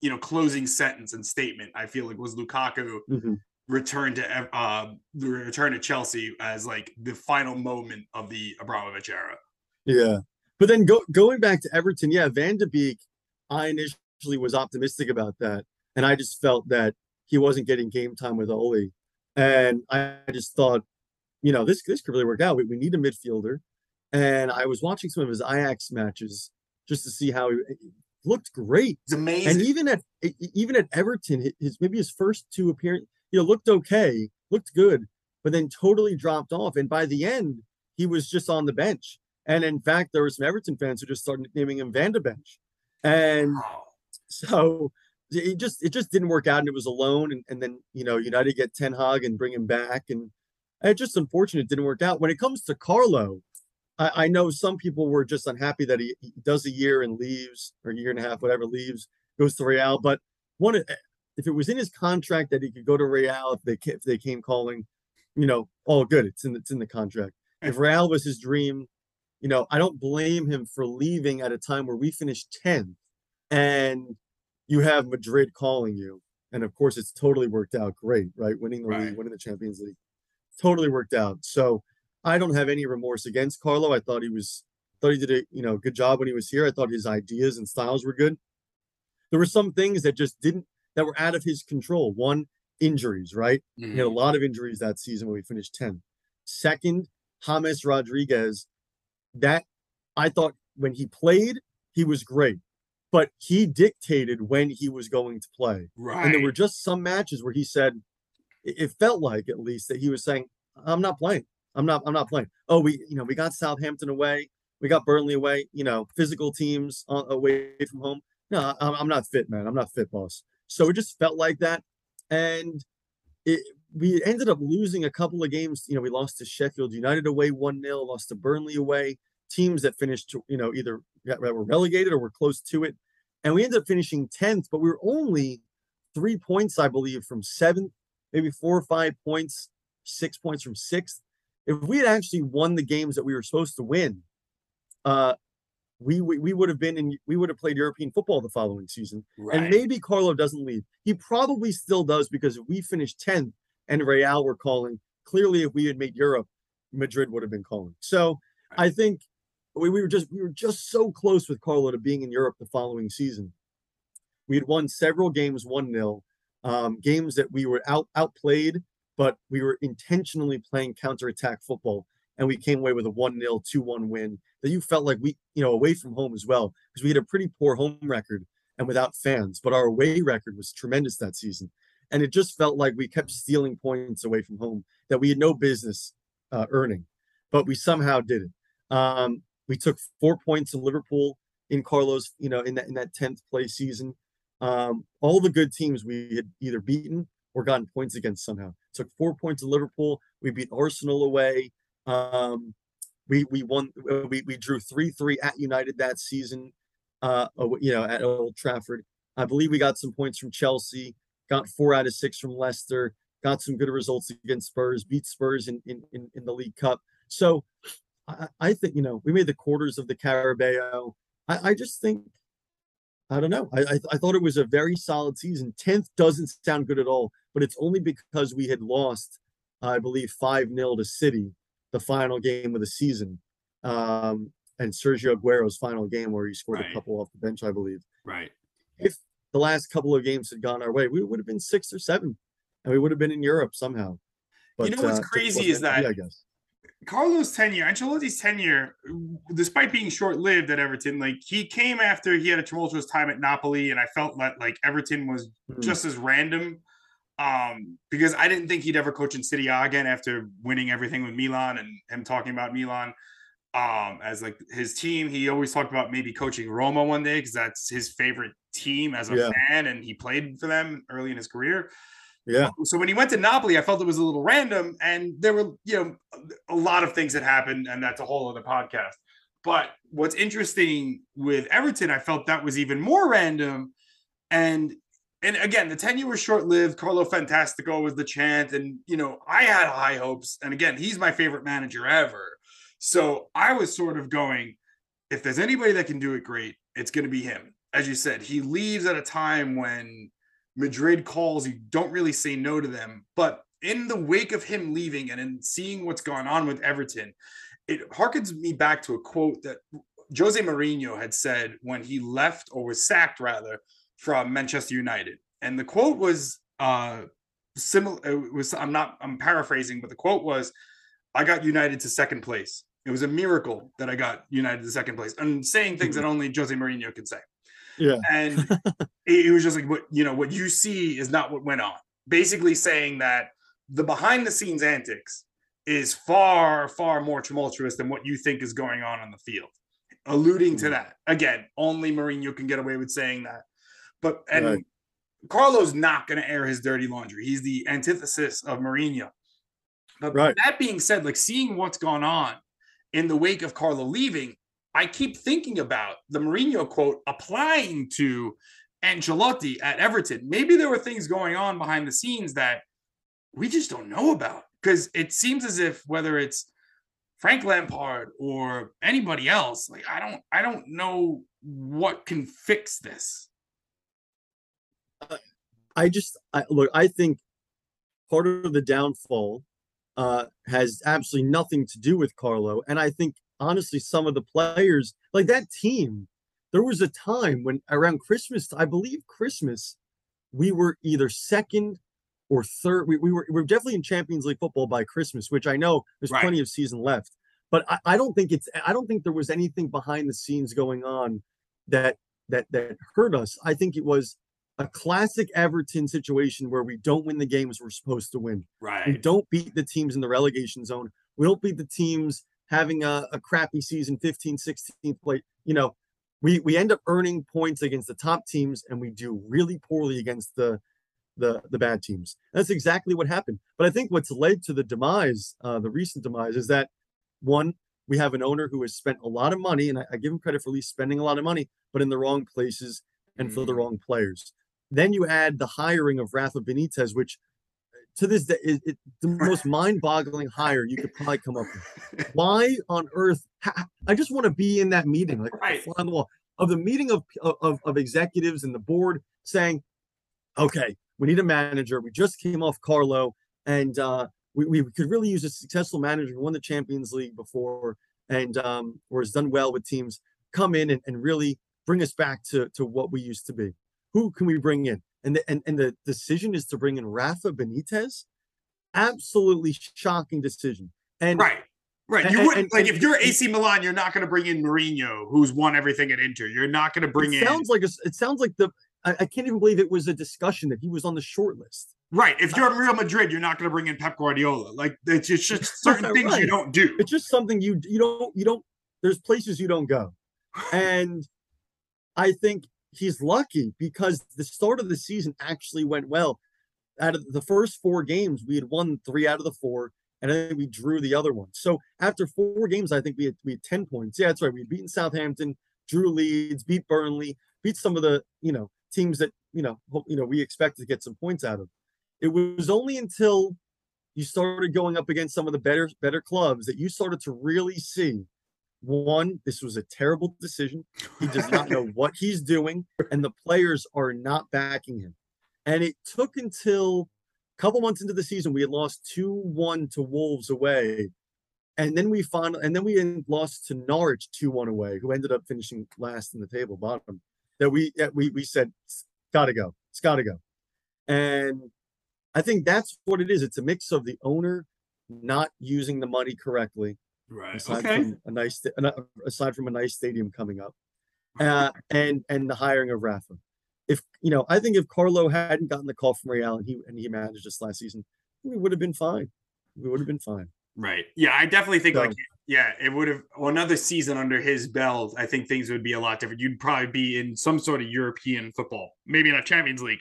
[0.00, 3.34] you know closing sentence and statement I feel like was Lukaku mm-hmm
[3.68, 9.10] return to uh the return to Chelsea as like the final moment of the Abramovich
[9.10, 9.36] era.
[9.84, 10.18] Yeah.
[10.58, 12.98] But then go, going back to Everton, yeah, Van de Beek,
[13.50, 15.64] I initially was optimistic about that.
[15.96, 16.94] And I just felt that
[17.26, 18.90] he wasn't getting game time with Ole.
[19.36, 20.82] And I just thought,
[21.42, 22.56] you know, this this could really work out.
[22.56, 23.58] We, we need a midfielder.
[24.12, 26.50] And I was watching some of his Ajax matches
[26.88, 27.90] just to see how he, eh, he
[28.24, 28.98] looked great.
[29.04, 29.50] It's amazing.
[29.50, 30.02] And even at
[30.54, 35.06] even at Everton, his maybe his first two appearances, you know, looked okay, looked good,
[35.44, 36.76] but then totally dropped off.
[36.76, 37.62] And by the end,
[37.96, 39.18] he was just on the bench.
[39.46, 42.20] And in fact, there were some Everton fans who just started naming him Van de
[42.20, 42.58] Bench.
[43.04, 43.56] And
[44.26, 44.90] so
[45.30, 47.32] it just it just didn't work out and it was alone.
[47.32, 50.04] And, and then, you know, United get Ten Hag and bring him back.
[50.08, 50.30] And
[50.82, 52.20] it's just unfortunate it didn't work out.
[52.20, 53.40] When it comes to Carlo,
[53.98, 57.18] I, I know some people were just unhappy that he, he does a year and
[57.18, 59.08] leaves, or a year and a half, whatever, leaves,
[59.38, 59.98] goes to Real.
[59.98, 60.20] But
[60.58, 60.82] one eh,
[61.36, 64.02] if it was in his contract that he could go to Real if they if
[64.02, 64.86] they came calling,
[65.34, 66.26] you know, all good.
[66.26, 67.32] It's in it's in the contract.
[67.62, 68.86] If Real was his dream,
[69.40, 72.94] you know, I don't blame him for leaving at a time where we finished 10th
[73.50, 74.16] and
[74.68, 76.22] you have Madrid calling you.
[76.52, 78.54] And of course, it's totally worked out great, right?
[78.58, 79.00] Winning the right.
[79.00, 79.96] league, winning the Champions League,
[80.60, 81.38] totally worked out.
[81.42, 81.82] So
[82.24, 83.92] I don't have any remorse against Carlo.
[83.92, 84.64] I thought he was
[85.00, 86.66] thought he did a you know good job when he was here.
[86.66, 88.38] I thought his ideas and styles were good.
[89.30, 92.12] There were some things that just didn't that were out of his control.
[92.12, 92.46] One,
[92.80, 93.62] injuries, right?
[93.78, 93.92] Mm-hmm.
[93.92, 94.16] He had a mm-hmm.
[94.16, 96.00] lot of injuries that season when we finished 10th.
[96.44, 97.08] Second,
[97.44, 98.66] James Rodriguez,
[99.34, 99.64] that
[100.16, 101.60] I thought when he played,
[101.92, 102.58] he was great,
[103.16, 105.88] but he dictated when he was going to play.
[105.96, 106.26] Right.
[106.26, 108.02] And there were just some matches where he said,
[108.62, 110.44] it felt like at least that he was saying,
[110.84, 111.46] I'm not playing.
[111.74, 112.48] I'm not, I'm not playing.
[112.68, 114.50] Oh, we, you know, we got Southampton away.
[114.82, 118.20] We got Burnley away, you know, physical teams uh, away from home.
[118.50, 119.66] No, I'm, I'm not fit, man.
[119.66, 120.42] I'm not fit, boss.
[120.66, 121.84] So it just felt like that.
[122.28, 122.84] And
[123.46, 123.60] it,
[123.94, 125.86] we ended up losing a couple of games.
[125.88, 129.16] You know, we lost to Sheffield United away 1 0, lost to Burnley away,
[129.50, 132.94] teams that finished, you know, either that were relegated or were close to it.
[133.46, 135.60] And we ended up finishing 10th, but we were only
[136.16, 137.92] three points, I believe, from seventh,
[138.32, 139.68] maybe four or five points,
[140.02, 141.20] six points from sixth.
[141.64, 144.24] If we had actually won the games that we were supposed to win,
[145.04, 145.34] uh,
[146.00, 148.88] we, we, we would have been in we would have played European football the following
[148.88, 149.24] season.
[149.38, 149.60] Right.
[149.60, 150.82] And maybe Carlo doesn't leave.
[151.04, 153.52] He probably still does because if we finished 10th
[153.86, 156.48] and Real were calling, clearly if we had made Europe,
[156.92, 157.94] Madrid would have been calling.
[158.00, 158.40] So
[158.72, 158.88] right.
[158.88, 159.20] I think
[159.76, 162.56] we, we were just we were just so close with Carlo to being in Europe
[162.58, 163.52] the following season.
[164.48, 166.22] We had won several games 1-0,
[166.62, 168.82] um, games that we were out outplayed,
[169.16, 172.06] but we were intentionally playing counterattack football
[172.38, 175.18] and we came away with a 1 0, 2 1 win that you felt like
[175.20, 177.98] we, you know, away from home as well, because we had a pretty poor home
[178.02, 178.46] record
[178.78, 181.70] and without fans, but our away record was tremendous that season.
[182.10, 185.38] And it just felt like we kept stealing points away from home that we had
[185.38, 186.12] no business
[186.52, 187.06] uh, earning,
[187.50, 188.50] but we somehow did it.
[188.94, 191.38] Um, we took four points in Liverpool
[191.70, 194.14] in Carlos, you know, in that in that 10th place season.
[194.60, 198.74] Um, all the good teams we had either beaten or gotten points against somehow.
[198.94, 200.20] Took four points in Liverpool.
[200.42, 201.72] We beat Arsenal away.
[202.06, 202.74] Um,
[203.28, 203.92] we we won.
[204.10, 206.72] Uh, we we drew three three at United that season.
[207.22, 207.48] Uh,
[207.80, 209.04] you know, at Old Trafford.
[209.36, 211.14] I believe we got some points from Chelsea.
[211.50, 213.14] Got four out of six from Leicester.
[213.42, 215.04] Got some good results against Spurs.
[215.04, 217.00] Beat Spurs in in in, in the League Cup.
[217.28, 217.64] So
[218.28, 221.14] I, I think you know we made the quarters of the Carabao.
[221.48, 222.22] I, I just think
[223.30, 223.68] I don't know.
[223.72, 225.74] I, I I thought it was a very solid season.
[225.78, 229.38] Tenth doesn't sound good at all, but it's only because we had lost,
[229.82, 231.52] I believe, five 0 to City,
[231.92, 233.40] the final game of the season,
[233.84, 236.90] um, and Sergio Aguero's final game where he scored Right.
[236.90, 238.04] a couple off the bench, I believe.
[238.24, 238.50] Right.
[238.98, 239.16] If
[239.52, 241.98] the last couple of games had gone our way, we would have been six or
[241.98, 242.36] seven,
[242.84, 244.18] and we would have been in Europe somehow.
[244.78, 246.42] You know what's uh, crazy is that- I guess.
[247.06, 248.96] Carlos' tenure, Ancelotti's tenure,
[249.54, 253.40] despite being short-lived at Everton, like he came after he had a tumultuous time at
[253.40, 255.80] Napoli, and I felt that like Everton was Hmm.
[255.80, 256.82] just as random.
[257.38, 261.22] Um, because I didn't think he'd ever coach in Serie A again after winning everything
[261.22, 263.12] with Milan and him talking about Milan
[263.74, 265.28] um as like his team.
[265.28, 269.28] He always talked about maybe coaching Roma one day because that's his favorite team as
[269.28, 269.50] a Yeah.
[269.68, 271.90] fan, and he played for them early in his career
[272.46, 275.34] Yeah, so when he went to Napoli, I felt it was a little random, and
[275.40, 276.16] there were you know
[276.68, 279.14] a lot of things that happened, and that's a whole other podcast.
[279.64, 283.92] But what's interesting with Everton, I felt that was even more random,
[284.50, 284.92] and
[285.42, 286.96] and again, the tenure was short lived.
[286.96, 291.18] Carlo Fantastico was the chant, and you know I had high hopes, and again, he's
[291.18, 292.56] my favorite manager ever.
[292.98, 294.76] So I was sort of going,
[295.30, 297.74] if there's anybody that can do it great, it's going to be him.
[297.92, 300.30] As you said, he leaves at a time when
[300.76, 303.24] Madrid calls, you don't really say no to them.
[303.34, 307.34] But in the wake of him leaving and in seeing what's gone on with Everton,
[307.88, 309.78] it harkens me back to a quote that
[310.36, 313.80] Jose Mourinho had said when he left or was sacked rather
[314.16, 315.38] from Manchester United.
[315.62, 317.22] And the quote was uh
[317.76, 320.72] similar it was I'm not I'm paraphrasing, but the quote was
[321.34, 322.84] I got United to second place.
[323.04, 325.34] It was a miracle that I got United to second place.
[325.38, 327.38] And saying things that only Jose Mourinho could say
[327.98, 328.58] yeah, and
[329.26, 331.80] it, it was just like what you know what you see is not what went
[331.80, 331.94] on.
[332.28, 333.50] Basically saying that
[333.88, 335.44] the behind the scenes antics
[335.86, 339.70] is far far more tumultuous than what you think is going on on the field.
[340.26, 340.90] Alluding to Mhm.
[340.90, 341.16] that.
[341.26, 343.62] Again only Mourinho can get away with saying that.
[344.22, 344.84] But and Right.
[345.48, 347.44] Carlo's not going to air his dirty laundry.
[347.44, 349.30] He's the antithesis of Mourinho.
[350.20, 350.56] But Right.
[350.64, 352.56] that being said like seeing what's gone on
[353.12, 354.56] in the wake of Carlo leaving
[354.96, 358.56] I keep thinking about the Mourinho quote applying to
[359.04, 360.48] Ancelotti at Everton.
[360.48, 362.80] Maybe there were things going on behind the scenes that
[363.52, 366.72] we just don't know about because it seems as if whether it's
[367.36, 373.50] Frank Lampard or anybody else, like I don't, I don't know what can fix this.
[375.94, 376.88] I just I, look.
[376.94, 377.38] I think
[378.30, 379.62] part of the downfall
[380.16, 384.42] uh, has absolutely nothing to do with Carlo, and I think honestly, some of the
[384.42, 386.28] players like that team.
[386.72, 389.96] There was a time when around Christmas, I believe Christmas,
[390.52, 391.98] we were either second
[392.50, 393.08] or third.
[393.08, 396.04] We, we were we were definitely in Champions League football by Christmas, which I know
[396.20, 396.42] there's Right.
[396.42, 397.30] plenty of season left.
[397.70, 400.74] But I, I don't think it's I don't think there was anything behind the scenes
[400.74, 401.42] going on
[401.88, 402.16] that
[402.48, 403.58] that that hurt us.
[403.64, 404.36] I think it was
[404.78, 408.64] a classic Everton situation where we don't win the games we're supposed to win.
[408.80, 409.06] Right.
[409.06, 411.10] We don't beat the teams in the relegation zone.
[411.38, 415.42] We don't beat the teams having a, a crappy season, 15, 16th place.
[415.64, 415.96] You know,
[416.42, 420.18] we we end up earning points against the top teams and we do really poorly
[420.18, 420.80] against the
[421.36, 422.36] the the bad teams.
[422.52, 423.60] That's exactly what happened.
[423.78, 426.90] But I think what's led to the demise, uh, the recent demise, is that
[427.42, 427.74] one,
[428.08, 430.32] we have an owner who has spent a lot of money, and I, I give
[430.32, 433.02] him credit for at least spending a lot of money, but in the wrong places
[433.38, 433.76] and for the Mhm.
[433.76, 434.52] wrong players.
[434.90, 437.38] Then you add the hiring of Rafa Benitez, which
[438.16, 441.66] to this day is it, the most mind-boggling hire you could probably come up
[442.14, 442.30] with.
[442.34, 443.46] Why on earth?
[444.06, 445.82] I just want to be in that meeting, like Right.
[445.82, 447.22] fly on the wall of the meeting of,
[447.60, 449.82] of of executives and the board saying,
[450.58, 452.00] "Okay, we need a manager.
[452.00, 453.34] We just came off Carlo,
[453.66, 457.36] and uh, we we could really use a successful manager who won the Champions League
[457.36, 457.96] before
[458.28, 460.20] and um, or has done well with teams.
[460.52, 463.74] Come in and, and really bring us back to to what we used to be.
[464.14, 465.02] Who can we bring in?
[465.26, 468.24] And the, and and the decision is to bring in Rafa Benitez.
[468.94, 470.92] Absolutely shocking decision.
[471.20, 471.58] And Right.
[472.08, 472.30] Right.
[472.30, 474.46] You And- wouldn't and- like and- if you're AC Milan, you're not going to bring
[474.46, 476.46] in Mourinho, who's won everything at Inter.
[476.46, 478.70] You're not going to bring it in sounds like a, it sounds like the
[479.04, 481.58] I, I can't even believe it was a discussion that he was on the short
[481.58, 481.94] list.
[482.12, 482.36] right.
[482.40, 484.70] If you're Real Madrid, you're not going to bring in Pep Guardiola.
[484.70, 486.94] Like it's just, just certain things you don't do.
[487.00, 488.64] It's just something you you don't you don't.
[489.02, 490.14] There's places you don't go,
[490.72, 491.26] and
[492.16, 492.64] I think
[492.98, 496.38] he's lucky because the start of the season actually went well.
[497.00, 500.30] Out of the first four games, we had won three out of the four, and
[500.30, 501.48] I think we drew the other one.
[501.52, 504.18] So after four games, I think we had we had ten points.
[504.18, 504.52] Yeah, that's right.
[504.52, 505.56] We had beaten Southampton,
[505.88, 510.04] drew Leeds, beat Burnley, beat some of the you know teams that you know hope,
[510.06, 511.68] you know we expected to get some points out of.
[512.20, 513.56] It was only until
[514.14, 517.32] you started going up against some of the better better clubs that you started to
[517.32, 518.24] really see
[518.86, 520.84] one this was a terrible decision.
[521.20, 525.14] He does not know what he's doing and the players are not backing him.
[525.64, 527.08] And it took until
[527.58, 531.08] a couple months into the season we had lost 2-1 to wolves away.
[531.76, 535.42] And then we found and then we lost to norwich 2-1 away who ended up
[535.46, 537.20] finishing last in the table bottom
[537.58, 539.74] that we that we we said it's gotta go.
[539.90, 540.38] It's gotta go.
[541.08, 541.70] And
[542.34, 543.42] I think that's what it is.
[543.42, 544.64] It's a mix of the owner
[545.08, 546.96] not using the money correctly,
[547.28, 547.56] Right.
[547.56, 547.96] aside Okay.
[548.02, 548.64] from a nice
[549.26, 550.74] aside from a nice stadium coming up,
[551.40, 553.34] uh, and and the hiring of Rafa.
[553.88, 556.82] If you know, I think if Carlo hadn't gotten the call from Real and he
[556.86, 558.04] and he managed us last season,
[558.42, 559.30] we would have been fine.
[559.76, 560.48] We would have been fine.
[560.76, 561.04] Right.
[561.16, 564.68] Yeah, I definitely think So- like yeah, it would have well, another season under his
[564.68, 565.14] belt.
[565.18, 566.40] I think things would be a lot different.
[566.40, 569.98] You'd probably be in some sort of European football, maybe not Champions League,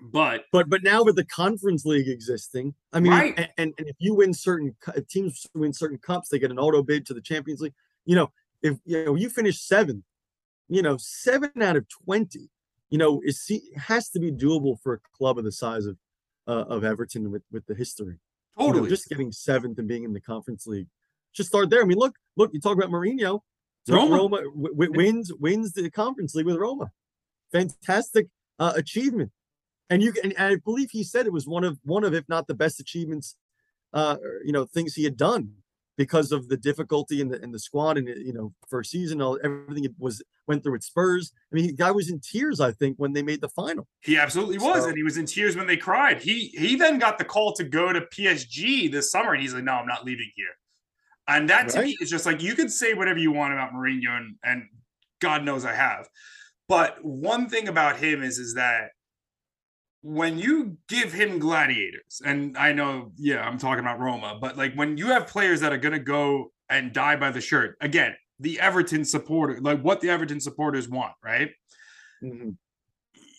[0.00, 3.34] but But but now with the Conference League existing, I mean, Right.
[3.36, 6.58] and, and, and if you win certain if teams win certain cups, they get an
[6.58, 7.74] auto bid to the Champions League.
[8.04, 10.04] You know, if you know you finish seventh,
[10.68, 12.50] you know seven out of twenty,
[12.90, 15.96] you know, is has to be doable for a club of the size of
[16.46, 18.18] uh, of Everton with with the history.
[18.58, 18.90] You know, totally.
[18.90, 20.86] just getting seventh and being in the Conference League,
[21.32, 21.82] just start there.
[21.82, 23.40] I mean, look, look, you talk about Mourinho.
[23.86, 24.16] So Roma.
[24.16, 26.90] Roma, w- w- wins wins the Conference League with Roma.
[27.52, 28.28] Fantastic
[28.58, 29.30] uh, achievement,
[29.90, 32.46] and you and I believe he said it was one of one of if not
[32.46, 33.36] the best achievements,
[33.92, 35.52] uh, you know, things he had done
[35.96, 39.38] because of the difficulty in the in the squad and you know first season, all
[39.44, 41.32] everything it was went through at Spurs.
[41.52, 43.86] I mean, the guy was in tears, I think, when they made the final.
[44.00, 46.22] He absolutely was, So- and he was in tears when they cried.
[46.22, 49.64] He he then got the call to go to PSG this summer, and he's like,
[49.64, 50.56] "No, I'm not leaving here."
[51.26, 54.16] And that to me is just like you can say whatever you want about Mourinho,
[54.16, 54.68] and, and
[55.20, 56.08] God knows I have.
[56.68, 58.90] But one thing about him is is that
[60.04, 64.74] when you give him gladiators, and I know, yeah, I'm talking about Roma, but like
[64.74, 68.60] when you have players that are gonna go and die by the shirt, again, the
[68.60, 71.50] Everton supporter, like what the Everton supporters want, right?
[72.22, 72.56] Mhm.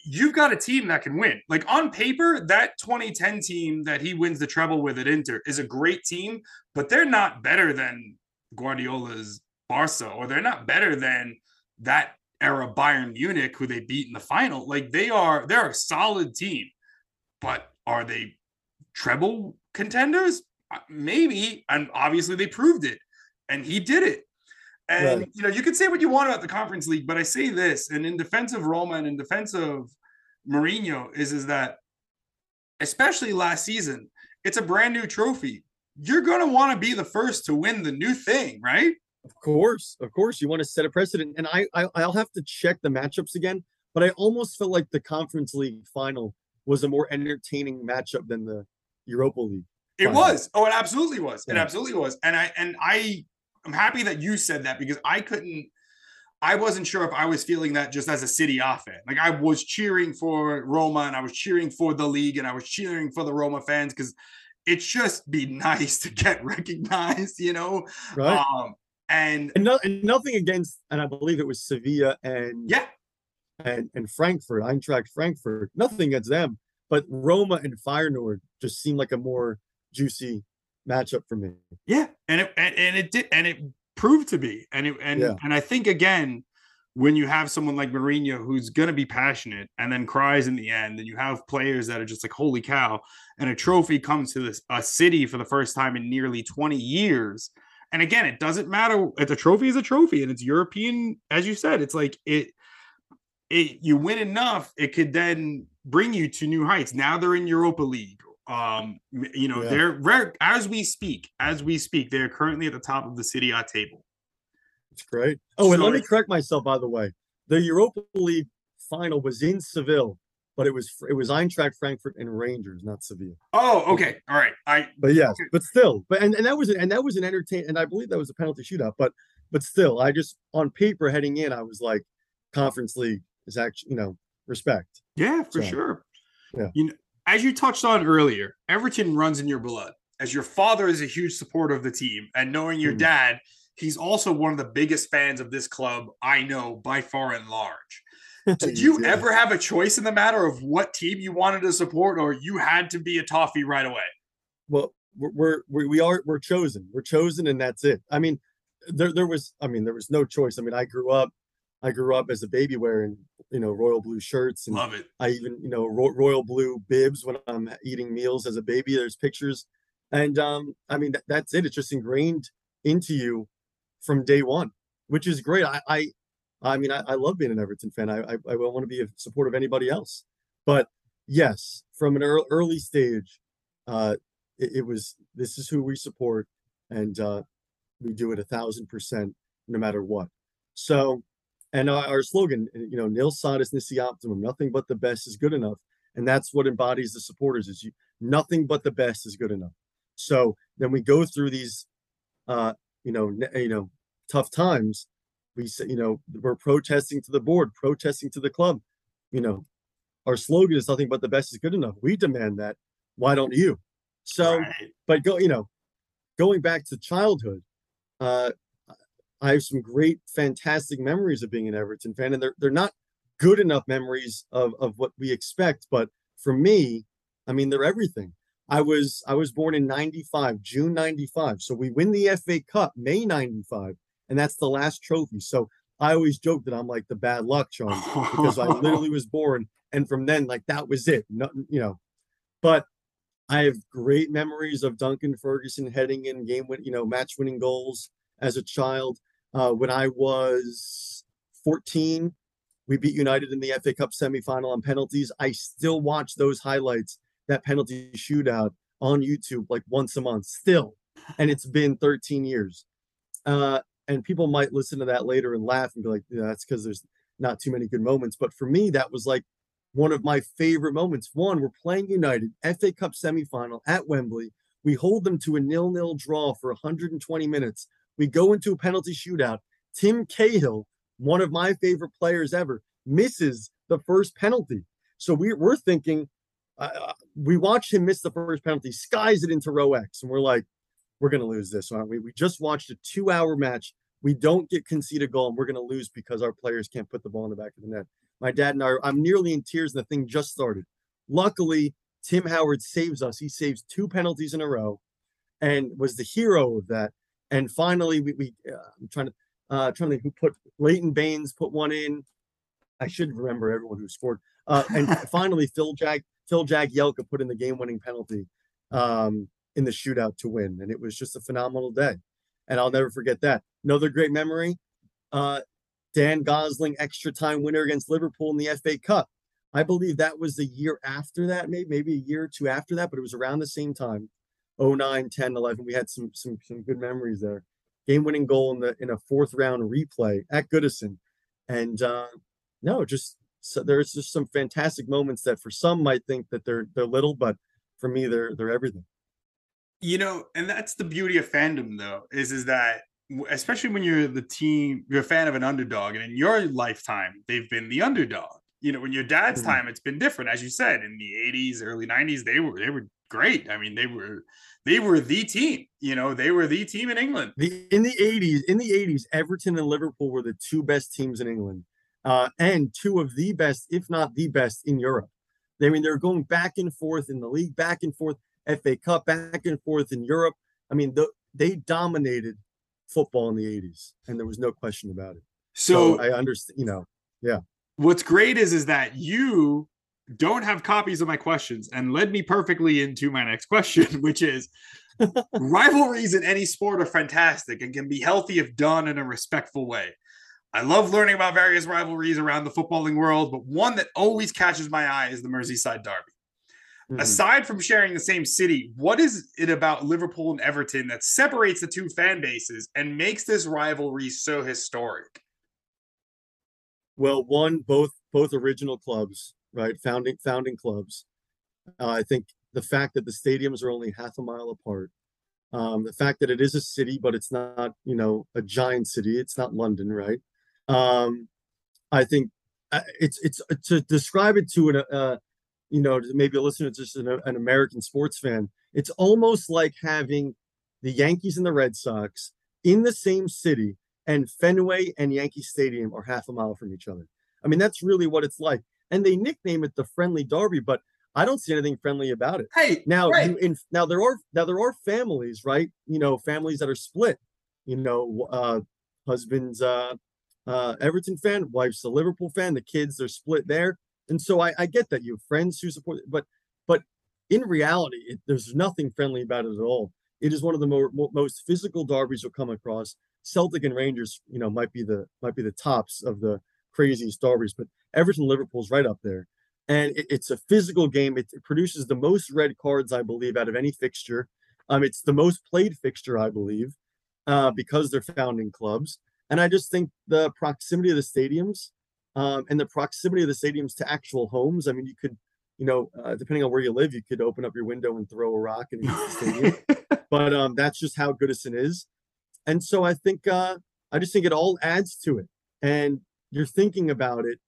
[0.06, 1.42] you've got a team that can win.
[1.50, 5.60] Like on paper, that 2010 team that he wins the treble with at Inter is
[5.60, 6.42] a great team,
[6.76, 8.18] but they're not better than
[8.56, 11.38] Guardiola's Barca, or they're not better than
[11.80, 12.16] that
[12.46, 14.68] era Bayern Munich who they beat in the final.
[14.74, 16.66] Like they are, they're a solid team,
[17.42, 18.36] but are they
[18.94, 20.42] treble contenders?
[20.74, 23.00] Uh, Maybe, and obviously they proved it,
[23.50, 24.22] and he did it.
[24.88, 25.30] And Right.
[25.34, 27.50] you know, you can say what you want about the conference league, but I say
[27.50, 29.90] this, and in defense of Roma and in defense of
[30.48, 31.78] Mourinho, is is that
[32.80, 34.10] especially last season,
[34.44, 35.64] it's a brand new trophy.
[36.08, 38.94] You're gonna want to be the first to win the new thing, right?
[39.26, 42.32] Of course, of course, you want to set a precedent, and I, I I'll have
[42.34, 46.36] to check the matchups again, but I almost felt like the Conference League final
[46.66, 48.66] was a more entertaining matchup than the
[49.06, 49.64] Europa League.
[49.98, 50.22] It Final.
[50.22, 50.50] was.
[50.54, 51.44] Oh, it absolutely was.
[51.48, 51.62] It Yeah.
[51.62, 52.18] absolutely was.
[52.24, 53.26] And I and I
[53.66, 55.70] I'm happy that you said that because I couldn't
[56.42, 59.00] I wasn't sure if I was feeling that just as a City fan.
[59.08, 62.54] Like I was cheering for Roma and I was cheering for the league and I
[62.54, 64.14] was cheering for the Roma fans because
[64.68, 67.88] it's just be nice to get recognized, you know.
[68.16, 68.38] Right.
[68.38, 68.76] Um
[69.10, 72.86] and and, no, and nothing against, and I believe it was Sevilla and yeah,
[73.60, 75.72] and and Frankfurt, Eintracht Frankfurt.
[75.76, 76.58] Nothing against them,
[76.90, 79.60] but Roma and Feyenoord just seemed like a more
[79.94, 80.44] juicy
[80.90, 81.52] matchup for me.
[81.86, 83.60] Yeah, and it and, and it did and it
[83.96, 84.66] proved to be.
[84.72, 85.36] And it and Yeah.
[85.44, 86.44] and I think again,
[86.94, 90.70] when you have someone like Mourinho who's gonna be passionate and then cries in the
[90.70, 93.00] end, and you have players that are just like, holy cow,
[93.40, 96.76] and a trophy comes to this a city for the first time in nearly 20
[96.76, 97.52] years.
[97.96, 99.10] And again, it doesn't matter.
[99.18, 102.50] If the trophy is a trophy and it's European, as you said, it's like it
[103.50, 106.94] it you win enough, it could then bring you to new heights.
[106.94, 108.20] Now they're in Europa League.
[108.48, 109.70] Um, you know, Yeah.
[109.70, 113.24] they're rare as we speak, as we speak, they're currently at the top of the
[113.24, 114.04] Serie A table.
[114.92, 115.40] It's great.
[115.58, 117.14] Oh, and So let me correct myself, by the way.
[117.48, 118.50] The Europa League
[118.90, 120.20] final was in Seville,
[120.58, 123.34] but it was it was Eintracht Frankfurt and Rangers, not Sevilla.
[123.54, 124.18] Oh, okay.
[124.30, 124.54] All right.
[124.68, 125.50] I But yes, Okay.
[125.52, 128.10] but still, but and, and that was and that was an entertain and I believe
[128.10, 128.94] that was a penalty shootout.
[128.98, 129.12] But
[129.52, 132.04] but still, I just on paper heading in, I was like,
[132.54, 135.02] Conference League is actually you know respect.
[135.16, 136.06] yeah, for So, sure.
[136.58, 136.70] yeah.
[136.74, 136.94] You know,
[137.28, 139.94] as you touched on earlier, Everton runs in your blood.
[140.20, 143.00] As your father is a huge supporter of the team, and knowing your Mhm.
[143.00, 143.40] dad,
[143.76, 147.50] he's also one of the biggest fans of this club I know by far and
[147.50, 148.04] large.
[148.60, 151.74] Did you ever have a choice in the matter of what team you wanted to
[151.74, 154.04] support, or you had to be a toffee right away?
[154.68, 158.40] well we're, we're we we are we're chosen we're chosen and that's it i mean
[158.88, 161.30] there there was i mean there was no choice i mean i grew up
[161.84, 163.16] i grew up as a baby wearing
[163.52, 165.06] you know royal blue shirts and Love it.
[165.20, 168.96] i even you know ro- royal blue bibs when i'm eating meals as a baby
[168.96, 169.68] there's pictures
[170.12, 171.66] and um, I mean that, that's it.
[171.66, 172.50] It's just ingrained
[172.84, 173.48] into you
[174.02, 174.72] from day one,
[175.08, 175.66] which is great.
[175.66, 176.08] I I,
[176.66, 178.10] I mean I, I love being an Everton fan.
[178.10, 180.24] I, I I want to be a support of anybody else,
[180.66, 180.88] but
[181.28, 183.40] yes, from an early, stage,
[183.88, 184.16] uh,
[184.58, 186.48] it, it was this is who we support,
[186.90, 187.44] and uh,
[188.02, 189.36] we do it a thousand percent
[189.68, 190.28] no matter what.
[190.74, 191.24] So,
[191.74, 195.38] and our, our slogan, you know, nil satis nisi optimum, nothing but the best is
[195.38, 195.78] good enough,
[196.16, 197.68] and that's what embodies the supporters.
[197.68, 199.74] Is you nothing but the best is good enough.
[200.16, 201.86] So then we go through these,
[202.48, 203.90] uh, you know, you know,
[204.32, 205.08] tough times.
[205.56, 208.82] We say, you know, we're protesting to the board, protesting to the club.
[209.32, 209.66] You know,
[210.26, 211.96] our slogan is nothing but the best is good enough.
[212.02, 212.78] We demand that.
[213.16, 213.80] Why don't you?
[214.24, 214.92] So, Right.
[215.08, 215.70] but go, you know,
[216.38, 217.64] going back to childhood,
[218.20, 218.52] uh,
[219.42, 222.94] I have some great, fantastic memories of being an Everton fan, and they're they're not
[223.38, 225.88] good enough memories of of what we expect.
[225.92, 227.06] But for me,
[227.48, 228.34] I mean, they're everything.
[228.68, 232.94] I was I was born in '95, June '95, so we win the FA Cup
[232.96, 233.96] May '95,
[234.30, 235.40] and that's the last trophy.
[235.40, 235.70] So
[236.00, 238.00] I always joke that I'm like the bad luck charm
[238.32, 241.26] because I literally was born, and from then, like that was it.
[241.30, 242.00] Nothing, you know.
[242.62, 242.86] But
[243.48, 247.60] I have great memories of Duncan Ferguson heading in game win, you know, match winning
[247.60, 248.10] goals
[248.40, 249.20] as a child.
[249.54, 251.24] Uh, when I was
[251.64, 252.34] 14,
[252.88, 255.32] we beat United in the FA Cup semifinal on penalties.
[255.40, 260.96] I still watch those highlights, that penalty shootout on YouTube like once a month, still.
[261.38, 262.86] And it's been 13 years.
[263.46, 266.66] Uh, and people might listen to that later and laugh and be like, yeah, that's
[266.66, 267.04] because there's
[267.40, 268.36] not too many good moments.
[268.40, 269.44] But for me, that was like
[269.94, 271.32] one of my favorite moments.
[271.34, 274.52] One, we're playing United, FA Cup semifinal at Wembley.
[274.84, 277.88] We hold them to a nil-nil draw for 120 minutes.
[278.18, 279.60] We go into a penalty shootout.
[279.96, 280.86] Tim Cahill,
[281.18, 284.84] one of my favorite players ever, misses the first penalty.
[285.18, 286.30] So we, we're thinking,
[286.78, 290.40] uh, we watch him miss the first penalty, skies it into row X, and we're
[290.42, 290.66] like,
[291.20, 292.20] we're going to lose this, aren't we?
[292.20, 293.94] We just watched a two hour match.
[294.22, 297.10] We don't get conceded a goal, and we're going to lose because our players can't
[297.10, 298.06] put the ball in the back of the net.
[298.42, 300.86] My dad and I, I'm nearly in tears, and the thing just started.
[301.30, 301.94] Luckily,
[302.24, 303.38] Tim Howard saves us.
[303.38, 305.00] He saves two penalties in a row
[305.62, 307.14] and was the hero of that.
[307.52, 309.34] And finally, we, we uh, I'm trying to,
[309.70, 312.24] uh, trying to think who put Leighton Baines put one in.
[313.00, 314.40] I should remember everyone who scored.
[314.68, 318.48] Uh, and finally, Phil Jack, Phil Jack Jagielka put in the game-winning penalty
[318.92, 322.16] um, in the shootout to win, and it was just a phenomenal day.
[322.68, 323.64] And I'll never forget that.
[323.84, 324.78] Another great memory:
[325.32, 325.62] uh,
[326.14, 329.30] Dan Gosling extra time winner against Liverpool in the FA Cup.
[329.74, 332.96] I believe that was the year after that, maybe maybe a year or two after
[332.96, 334.30] that, but it was around the same time.
[334.80, 335.86] 09, 10, 11.
[335.86, 337.64] We had some some some good memories there.
[338.08, 341.18] Game-winning goal in the in a fourth round replay at Goodison,
[341.68, 342.28] and uh,
[342.82, 346.88] no, just so there's just some fantastic moments that for some might think that they're
[346.94, 347.58] they're little, but
[347.98, 349.06] for me they're they're everything.
[350.06, 353.02] You know and that's the beauty of fandom though is is that
[353.50, 357.34] especially when you're the team you're a fan of an underdog and in your lifetime
[357.48, 359.66] they've been the underdog you know when your dad's Mhm.
[359.66, 362.90] time it's been different as you said in the 80s early 90s they were they
[362.90, 364.44] were great i mean they were
[364.86, 368.16] they were the team you know they were the team in england The in the
[368.20, 371.86] 80s, in the 80s, Everton and Liverpool were the two best teams in England.
[372.24, 375.30] Uh, and two of the best, if not the best, in Europe.
[375.82, 378.38] I mean, they're going back and forth in the league, back and forth,
[378.68, 380.56] FA Cup, back and forth in Europe.
[380.92, 382.58] I mean, the, they dominated
[383.08, 385.44] football in the 80s, and there was no question about it.
[385.74, 387.06] so, So I understand, you know,
[387.42, 387.60] yeah.
[387.98, 389.88] what's great is is that you
[390.38, 394.42] don't have copies of my questions and led me perfectly into my next question which
[394.42, 394.70] is
[395.60, 399.88] rivalries in any sport are fantastic and can be healthy if done in a respectful
[399.88, 400.10] way
[400.74, 404.90] i love learning about various rivalries around the footballing world but one that always catches
[404.90, 406.32] my eye is the merseyside derby
[407.12, 407.22] mhm.
[407.22, 411.82] aside from sharing the same city what is it about liverpool and everton that separates
[411.82, 415.42] the two fan bases and makes this rivalry so historic
[417.18, 420.00] Well, one, both both original clubs, right?
[420.02, 421.26] Founding founding clubs.
[422.00, 425.12] Uh, I think the fact that the stadiums are only half a mile apart,
[425.72, 429.08] um, the fact that it is a city, but it's not, you know, a giant
[429.08, 429.40] city.
[429.40, 430.40] It's not London, right?
[430.88, 431.48] Um,
[432.12, 432.52] I think
[432.92, 435.38] uh, it's it's to describe it to an, uh,
[435.90, 438.70] you know, maybe a listener just an, an American sports fan.
[438.94, 440.56] It's almost like having
[441.02, 442.52] the Yankees and the Red Sox
[442.84, 447.08] in the same city and Fenway and Yankee Stadium are half a mile from each
[447.08, 447.28] other.
[447.64, 448.82] I mean, that's really what it's like.
[449.12, 451.02] And they nickname it the friendly derby, but
[451.36, 452.68] I don't see anything friendly about it.
[452.74, 453.50] hey Now, right.
[453.50, 455.90] you, in now there are now there are families, right?
[456.08, 457.40] You know, families that are split.
[457.86, 458.80] You know, uh,
[459.28, 460.16] husband's uh,
[460.66, 462.74] uh, Everton fan, wife's a Liverpool fan.
[462.74, 465.92] The kids are split there, and so I, I get that you have friends who
[465.92, 466.46] support, but
[466.88, 467.04] but
[467.50, 470.12] in reality, it, there's nothing friendly about it at all.
[470.42, 473.16] It is one of the more, most physical derbies you'll come across.
[473.44, 476.60] Celtic and Rangers, you know, might be the might be the tops of the
[476.92, 479.48] craziest derbies, but Everton Liverpool's right up there.
[479.88, 481.38] And it, it's a physical game.
[481.38, 484.48] It, it, produces the most red cards, I believe, out of any fixture.
[484.90, 486.96] Um, it's the most played fixture, I believe,
[487.46, 489.20] uh, because they're founding clubs.
[489.50, 491.92] And I just think the proximity of the stadiums
[492.36, 494.88] um, and the proximity of the stadiums to actual homes.
[494.88, 495.38] I mean, you could,
[495.78, 498.30] you know, uh, depending on where you live, you could open up your window and
[498.30, 499.78] throw a rock into the stadium.
[500.30, 502.08] but um, that's just how Goodison is.
[502.66, 503.78] And so I think uh,
[504.12, 505.48] I just think it all adds to it.
[505.82, 506.22] And
[506.52, 507.60] you're thinking about it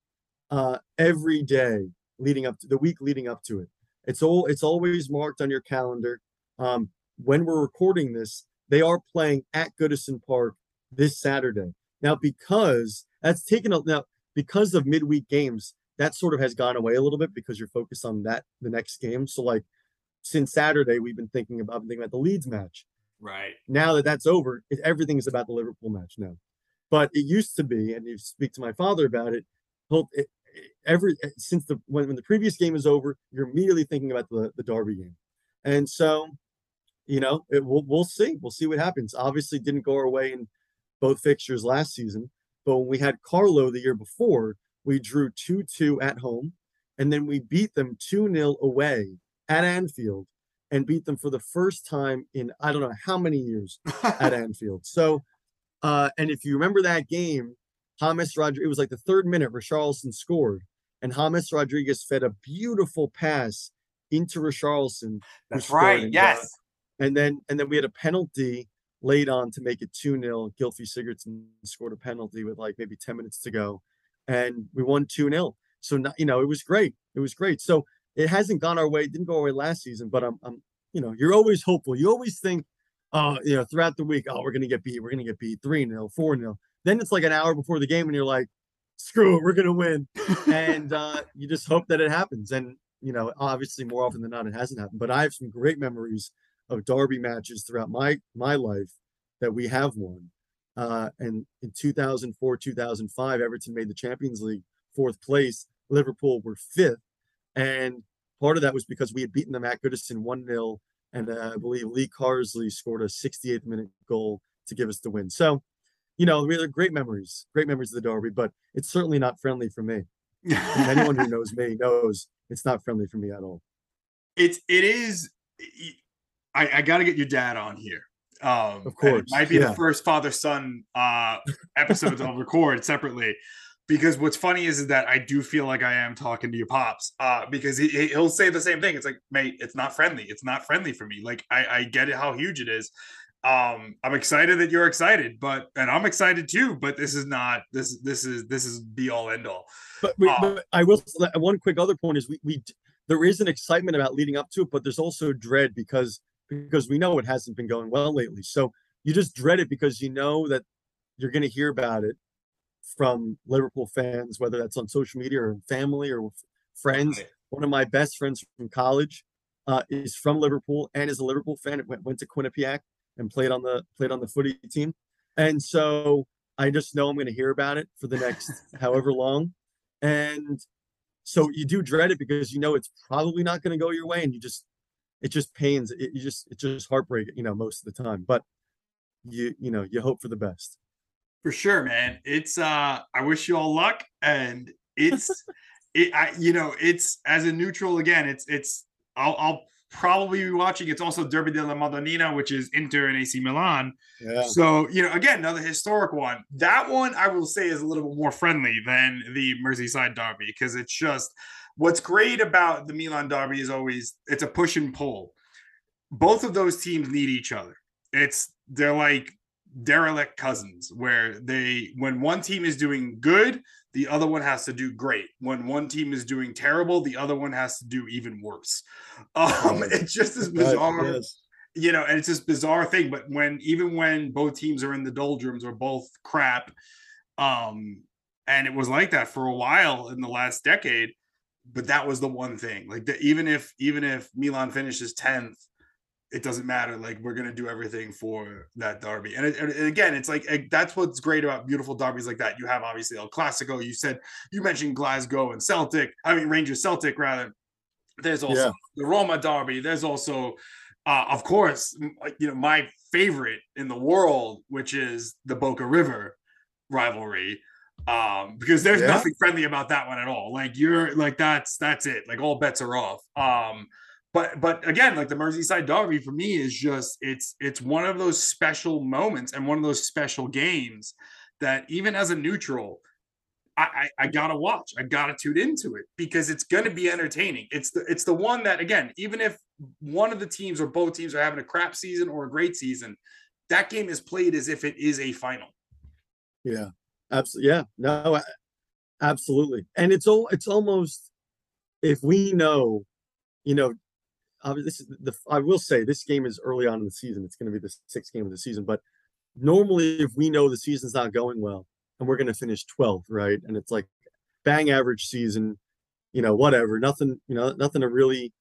[0.50, 1.90] uh, every day
[2.20, 3.70] leading up to the week leading up to it.
[4.06, 6.22] It's all it's always marked on your calendar.
[6.58, 6.90] Um,
[7.24, 10.56] when we're recording this, they are playing at Goodison Park
[10.92, 11.74] this Saturday.
[12.02, 14.04] Now, because that's taken a now
[14.38, 17.68] because of midweek games, that sort of has gone away a little bit because you're
[17.70, 19.26] focused on that the next game.
[19.26, 19.64] So like
[20.22, 22.86] since Saturday, we've been thinking about thinking about the Leeds match.
[23.20, 23.54] Right.
[23.68, 26.38] Now that that's over, it, everything's about the Liverpool match now.
[26.92, 29.44] But it used to be, and you speak to my father about it.
[29.92, 30.22] it eh,
[30.56, 34.12] eh, every eh, since the when, when the previous game is over, you're immediately thinking
[34.12, 35.16] about the the Derby game,
[35.66, 36.28] and so
[37.08, 39.16] you know it, we'll we'll see we'll see what happens.
[39.16, 40.48] Obviously, didn't go our way in
[41.02, 42.30] both fixtures last season,
[42.68, 46.52] but when we had Carlo the year before, we drew two two at home,
[46.98, 50.28] and then we beat them two 0 away at Anfield,
[50.70, 54.34] and beat them for the first time in I don't know how many years at
[54.34, 54.86] Anfield.
[54.86, 55.24] So,
[55.82, 57.56] uh, and if you remember that game,
[58.02, 60.64] James Rodriguez, it was like the third minute Richarlison scored,
[61.02, 63.72] and James Rodriguez fed a beautiful pass
[64.12, 65.22] into Richarlison.
[65.50, 66.04] That's right.
[66.04, 66.40] And yes.
[67.00, 68.68] Got, and then and then we had a penalty
[69.02, 70.52] laid on to make it 2-0.
[70.60, 73.82] Gylfi Sigurdsson scored a penalty with like maybe 10 minutes to go.
[74.28, 75.54] And we won 2-0.
[75.82, 76.96] So not, you know, it was great.
[77.16, 77.62] It was great.
[77.62, 77.86] So
[78.16, 80.62] it hasn't gone our way, it didn't go our way last season, but I'm I'm
[80.94, 81.96] you know, you're always hopeful.
[81.96, 82.66] You always think,
[83.14, 85.62] uh, you know, throughout the week, oh, we're gonna get beat, we're gonna get beat
[85.62, 86.58] 3-0, 4-0.
[86.86, 88.48] Then it's like an hour before the game, and you're like,
[88.98, 90.08] screw it, we're gonna win.
[90.48, 92.52] and uh, you just hope that it happens.
[92.52, 95.00] And you know, obviously, more often than not, it hasn't happened.
[95.00, 96.32] But I have some great memories
[96.70, 98.92] of derby matches throughout my my life
[99.42, 100.30] that we have won.
[100.76, 104.62] Uh, and in 2004, 2005, Everton made the Champions League
[104.96, 105.66] fourth place.
[105.90, 107.02] Liverpool were fifth,
[107.56, 108.04] and
[108.40, 110.80] part of that was because we had beaten them at Goodison one 0
[111.14, 115.10] and uh, I believe Lee Carsley scored a 68th minute goal to give us the
[115.10, 115.30] win.
[115.30, 115.64] So
[116.18, 119.70] you know, really great memories, great memories of the Derby, but it's certainly not friendly
[119.70, 120.04] for me.
[120.46, 123.62] anyone who knows me knows it's not friendly for me at all.
[124.36, 125.30] It's it is.
[126.58, 128.02] I, I got to get your dad on here.
[128.42, 129.70] Um, of course, it might be yeah.
[129.70, 131.38] the first father son uh,
[131.78, 133.36] episode I'll record separately.
[133.88, 136.68] Because what's funny is, is that I do feel like I am talking to your
[136.68, 137.14] pops.
[137.22, 138.96] Uh, because he he'll say the same thing.
[138.96, 140.26] It's like, mate, it's not friendly.
[140.28, 141.22] It's not friendly for me.
[141.24, 142.92] Like I, I get it how huge it is,
[143.44, 147.62] um i'm excited that you're excited but and i'm excited too but this is not
[147.72, 149.64] this this is this is be all end all
[150.02, 151.02] but, we, um, but i will
[151.36, 152.64] one quick other point is we, we
[153.08, 156.20] there is an excitement about leading up to it but there's also dread because
[156.50, 158.72] because we know it hasn't been going well lately so
[159.04, 160.64] you just dread it because you know that
[161.18, 162.16] you're going to hear about it
[162.98, 166.30] from liverpool fans whether that's on social media or family or
[166.76, 167.28] friends right.
[167.50, 169.24] one of my best friends from college
[169.68, 172.80] uh, is from liverpool and is a liverpool fan it went, went to quinnipiac
[173.18, 174.94] and played on the played on the footy team.
[175.36, 176.26] And so
[176.58, 179.54] I just know I'm going to hear about it for the next however long.
[180.02, 180.60] And
[181.24, 184.08] so you do dread it because you know it's probably not going to go your
[184.08, 184.64] way, and you just
[185.22, 185.92] it just pains.
[185.92, 188.26] It you just it's just heartbreak, you know, most of the time.
[188.28, 188.44] But
[189.26, 190.78] you you know you hope for the best.
[191.44, 192.20] For sure, man.
[192.24, 195.30] It's uh I wish you all luck, and it's
[195.94, 198.28] it I you know it's as a neutral again.
[198.28, 200.88] It's it's I'll I'll probably be watching.
[200.90, 203.94] It's also Derby della Madonnina, which is Inter and AC Milan.
[204.20, 204.44] Yeah.
[204.44, 206.44] So, you know, again, another historic one.
[206.56, 210.46] That one I will say is a little bit more friendly than the Merseyside Derby
[210.48, 211.32] because it's just
[211.78, 215.34] what's great about the Milan Derby is always it's a push and pull.
[216.12, 217.76] Both of those teams need each other.
[218.12, 219.32] It's they're like
[219.84, 223.62] derelict cousins where they when one team is doing good
[223.94, 227.36] the other one has to do great when one team is doing terrible the other
[227.36, 228.82] one has to do even worse
[229.36, 231.42] um it's just this bizarre yes.
[231.76, 235.04] you know and it's this bizarre thing but when even when both teams are in
[235.04, 236.72] the doldrums or both crap
[237.38, 238.02] um
[238.48, 241.12] and it was like that for a while in the last decade
[241.74, 245.56] but that was the one thing like that even if even if milan finishes 10th
[246.32, 246.98] it doesn't matter.
[246.98, 249.36] Like we're gonna do everything for that derby.
[249.36, 252.60] And, it, and again, it's like it, that's what's great about beautiful derbies like that.
[252.60, 253.84] You have obviously El Clasico.
[253.84, 254.20] You said
[254.52, 256.14] you mentioned Glasgow and Celtic.
[256.26, 257.54] I mean Rangers Celtic rather.
[258.22, 258.72] There's also Yeah.
[258.98, 259.80] the Roma derby.
[259.80, 260.56] There's also,
[261.06, 261.98] uh, of course,
[262.40, 266.36] you know my favorite in the world, which is the Boca River
[266.90, 267.62] rivalry.
[268.08, 269.08] Um, because there's Yeah.
[269.08, 270.54] nothing friendly about that one at all.
[270.54, 272.28] Like you're like that's that's it.
[272.28, 273.22] Like all bets are off.
[273.36, 273.88] Um,
[274.34, 278.18] but but again, like the Merseyside derby for me is just it's it's one of
[278.18, 281.16] those special moments and one of those special games
[281.60, 283.02] that even as a neutral,
[283.76, 284.94] I, I, I gotta watch.
[284.98, 287.68] I gotta tune into it because it's gonna be entertaining.
[287.72, 289.58] It's the it's the one that again, even if
[290.00, 292.76] one of the teams or both teams are having a crap season or a great
[292.76, 293.18] season,
[293.70, 295.68] that game is played as if it is a final.
[296.64, 296.90] Yeah,
[297.32, 297.70] absolutely.
[297.70, 298.40] Yeah, no,
[299.22, 299.86] absolutely.
[299.96, 301.30] And it's all it's almost
[302.02, 303.06] if we know,
[303.64, 303.94] you know,
[304.76, 307.44] this is the I will say this game is early on in the season.
[307.46, 309.02] It's going to be the sixth game of the season, but
[309.56, 311.86] normally if we know the season's not going well
[312.20, 313.60] and we're going to finish 12th, right?
[313.66, 314.08] And it's like
[314.64, 315.78] bang average season,
[316.34, 318.54] you know, whatever, nothing, you know, nothing to really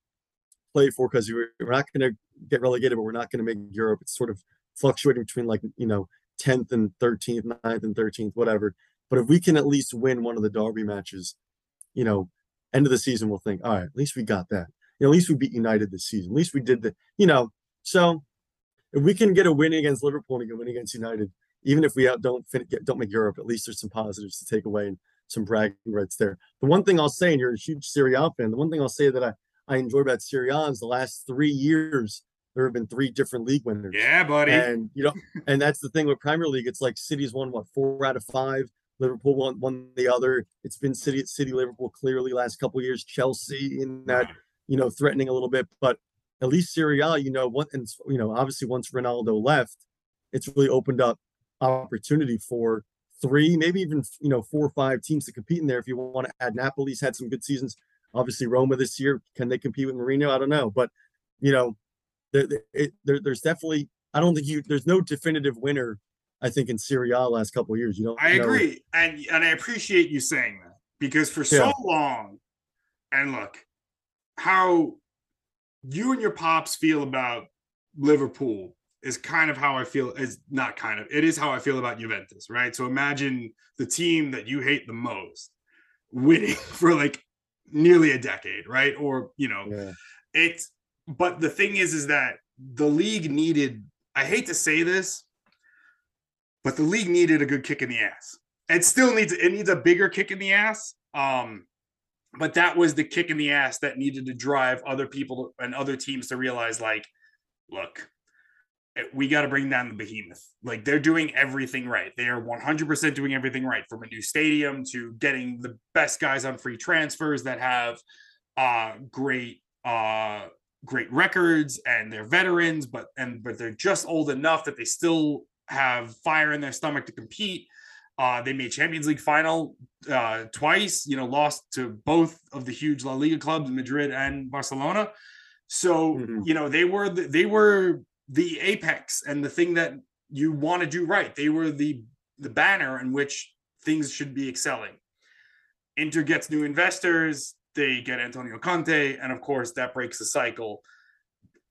[0.72, 2.16] play for because we're not going to
[2.48, 4.00] get relegated, but we're not going to make Europe.
[4.02, 4.42] It's sort of
[4.74, 6.08] fluctuating between like, you know,
[6.40, 8.74] 10th and 13th, 9th and 13th, whatever.
[9.08, 11.36] But if we can at least win one of the derby matches,
[11.94, 12.28] you know,
[12.72, 14.66] end of the season, we'll think, all right, at least we got that.
[14.98, 16.32] You know, at least we beat United this season.
[16.32, 18.22] At least we did the, you know, so
[18.92, 21.30] if we can get a win against Liverpool and a win against United,
[21.64, 24.38] even if we out don't fin- get, don't make Europe, at least there's some positives
[24.38, 26.38] to take away and some bragging rights there.
[26.60, 28.80] The one thing I'll say, and you're a huge Serie A fan, the one thing
[28.80, 29.32] I'll say that I,
[29.68, 32.22] I enjoy about Serie A is the last three years
[32.56, 33.94] there have been three different league winners.
[33.96, 34.52] Yeah, buddy.
[34.52, 35.12] And you know,
[35.46, 36.66] and that's the thing with Premier League.
[36.66, 38.70] It's like City's won what four out of five.
[38.98, 40.46] Liverpool won one the other.
[40.64, 43.04] It's been City City Liverpool clearly last couple of years.
[43.04, 44.30] Chelsea in that
[44.66, 45.98] you know threatening a little bit, but
[46.40, 49.76] at least Serie A, you know, what and you know obviously once Ronaldo left,
[50.32, 51.18] it's really opened up
[51.60, 52.84] opportunity for
[53.20, 55.78] three, maybe even you know four or five teams to compete in there.
[55.78, 57.76] If you want to add Napoli's had some good seasons.
[58.14, 60.30] Obviously Roma this year, can they compete with Mourinho?
[60.30, 60.88] I don't know, but
[61.38, 61.76] you know,
[62.72, 65.98] it, there there's definitely I don't think you there's no definitive winner.
[66.42, 68.22] I think in Serie A last couple of years, you don't.
[68.22, 71.72] I know- agree, and and I appreciate you saying that because for so Yeah.
[71.82, 72.38] long,
[73.12, 73.56] and look,
[74.36, 74.96] how
[75.88, 77.46] you and your pops feel about
[77.96, 80.10] Liverpool is kind of how I feel.
[80.12, 81.06] Is not kind of.
[81.10, 82.74] It is how I feel about Juventus, right?
[82.76, 85.50] So imagine the team that you hate the most
[86.12, 87.22] winning for like
[87.70, 88.94] nearly a decade, right?
[88.98, 89.92] Or you know, Yeah.
[90.34, 90.70] it's
[91.06, 93.84] but the thing is is that the league needed
[94.14, 95.24] i hate to say this
[96.66, 98.36] but the league needed a good kick in the ass.
[98.68, 101.64] It still needs it needs a bigger kick in the ass um
[102.36, 105.76] but that was the kick in the ass that needed to drive other people and
[105.76, 107.06] other teams to realize like
[107.70, 108.10] look
[109.14, 110.42] we got to bring down the behemoth.
[110.64, 112.12] Like they're doing everything right.
[112.16, 116.44] They are 100% doing everything right from a new stadium to getting the best guys
[116.44, 118.00] on free transfers that have
[118.56, 120.46] uh great uh
[120.84, 125.44] great records and they're veterans but and but they're just old enough that they still
[125.68, 127.66] have fire in their stomach to compete.
[128.18, 129.76] Uh they made champions league final
[130.10, 134.50] uh twice you know lost to both of the huge la liga clubs madrid and
[134.50, 135.10] barcelona.
[135.68, 136.46] So Mhm.
[136.46, 139.94] you know they were the, they were the apex and the thing that
[140.30, 141.34] you want to do right.
[141.34, 142.02] They were the
[142.38, 143.52] the banner in which
[143.82, 144.94] things should be excelling.
[145.96, 150.82] Inter gets new investors, they get Antonio Conte, and of course that breaks the cycle.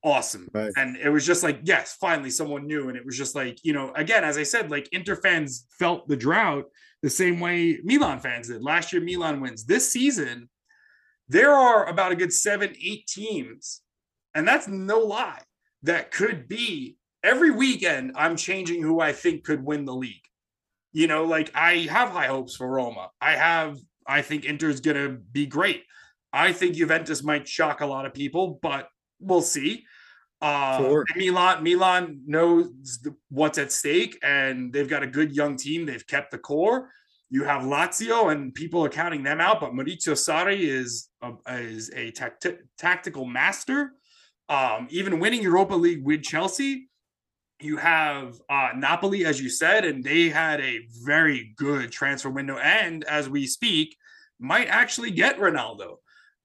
[0.03, 0.47] Awesome.
[0.53, 0.71] Right.
[0.77, 2.89] And it was just like, yes, finally someone new.
[2.89, 6.07] And it was just like, you know, again, as I said, like Inter fans felt
[6.07, 6.65] the drought
[7.01, 8.61] the same way Milan fans did.
[8.61, 9.65] Last year, Milan wins.
[9.65, 10.47] This season,
[11.27, 13.81] there are about a good seven, eight teams,
[14.35, 15.41] and that's no lie,
[15.83, 18.11] that could be every weekend.
[18.15, 20.21] I'm changing who I think could win the league.
[20.93, 23.09] You know, like I have high hopes for Roma.
[23.19, 23.77] I have,
[24.07, 25.83] I think Inter's going to be great.
[26.31, 28.89] I think Juventus might shock a lot of people, but
[29.19, 29.85] we'll see.
[30.41, 31.05] Uh, Sure.
[31.15, 32.69] Milan, Milan knows
[33.01, 35.85] the, what's at stake, and they've got a good young team.
[35.85, 36.91] They've kept the core.
[37.29, 41.89] You have Lazio, and people are counting them out, but Maurizio Sarri is a, is
[41.95, 43.93] a tacti- tactical master.
[44.47, 46.89] Um, even winning Europa League with Chelsea,
[47.59, 52.57] you have uh, Napoli, as you said, and they had a very good transfer window,
[52.57, 53.95] and as we speak,
[54.39, 55.97] might actually get Ronaldo.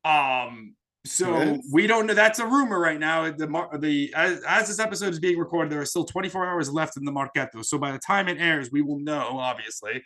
[0.05, 1.67] Um, so Yes.
[1.73, 2.15] we don't know.
[2.15, 3.31] That's a rumor right now.
[3.31, 3.47] The
[3.79, 7.05] the as, as this episode is being recorded, there are still 24 hours left in
[7.05, 7.63] the mercato.
[7.63, 10.03] So by the time it airs, we will know, obviously.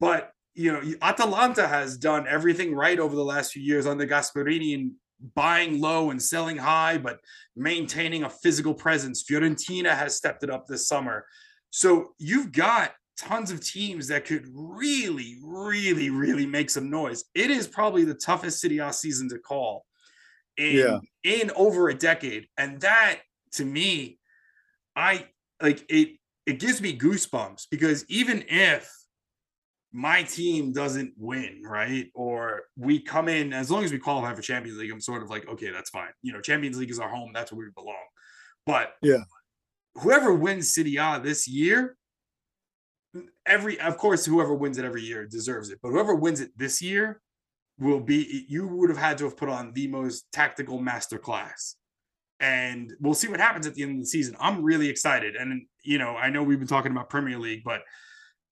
[0.00, 4.74] But you know, Atalanta has done everything right over the last few years under Gasperini
[4.74, 4.92] and
[5.34, 7.20] buying low and selling high, but
[7.56, 9.22] maintaining a physical presence.
[9.24, 11.26] Fiorentina has stepped it up this summer.
[11.70, 17.24] So you've got tons of teams that could really, really, really make some noise.
[17.34, 19.84] It is probably the toughest Serie A season to call
[20.56, 20.98] in Yeah.
[21.22, 22.48] in over a decade.
[22.56, 23.20] And that
[23.52, 24.18] to me,
[24.96, 25.26] I
[25.60, 26.16] like it
[26.46, 28.90] it gives me goosebumps because even if
[29.92, 32.10] my team doesn't win, right?
[32.14, 35.30] Or we come in as long as we qualify for Champions League, I'm sort of
[35.30, 36.10] like, okay, that's fine.
[36.22, 37.96] You know, Champions League is our home, that's where we belong.
[38.66, 39.24] But Yeah.
[39.96, 41.96] whoever wins Serie A this year,
[43.44, 45.80] every of course, whoever wins it every year deserves it.
[45.82, 47.20] But whoever wins it this year
[47.78, 51.74] will be you would have had to have put on the most tactical masterclass.
[52.38, 54.36] And we'll see what happens at the end of the season.
[54.38, 55.34] I'm really excited.
[55.34, 57.82] And you know, I know we've been talking about Premier League, but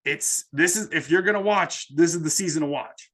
[0.09, 3.11] it's this is if you're gonna watch, this is the season to watch.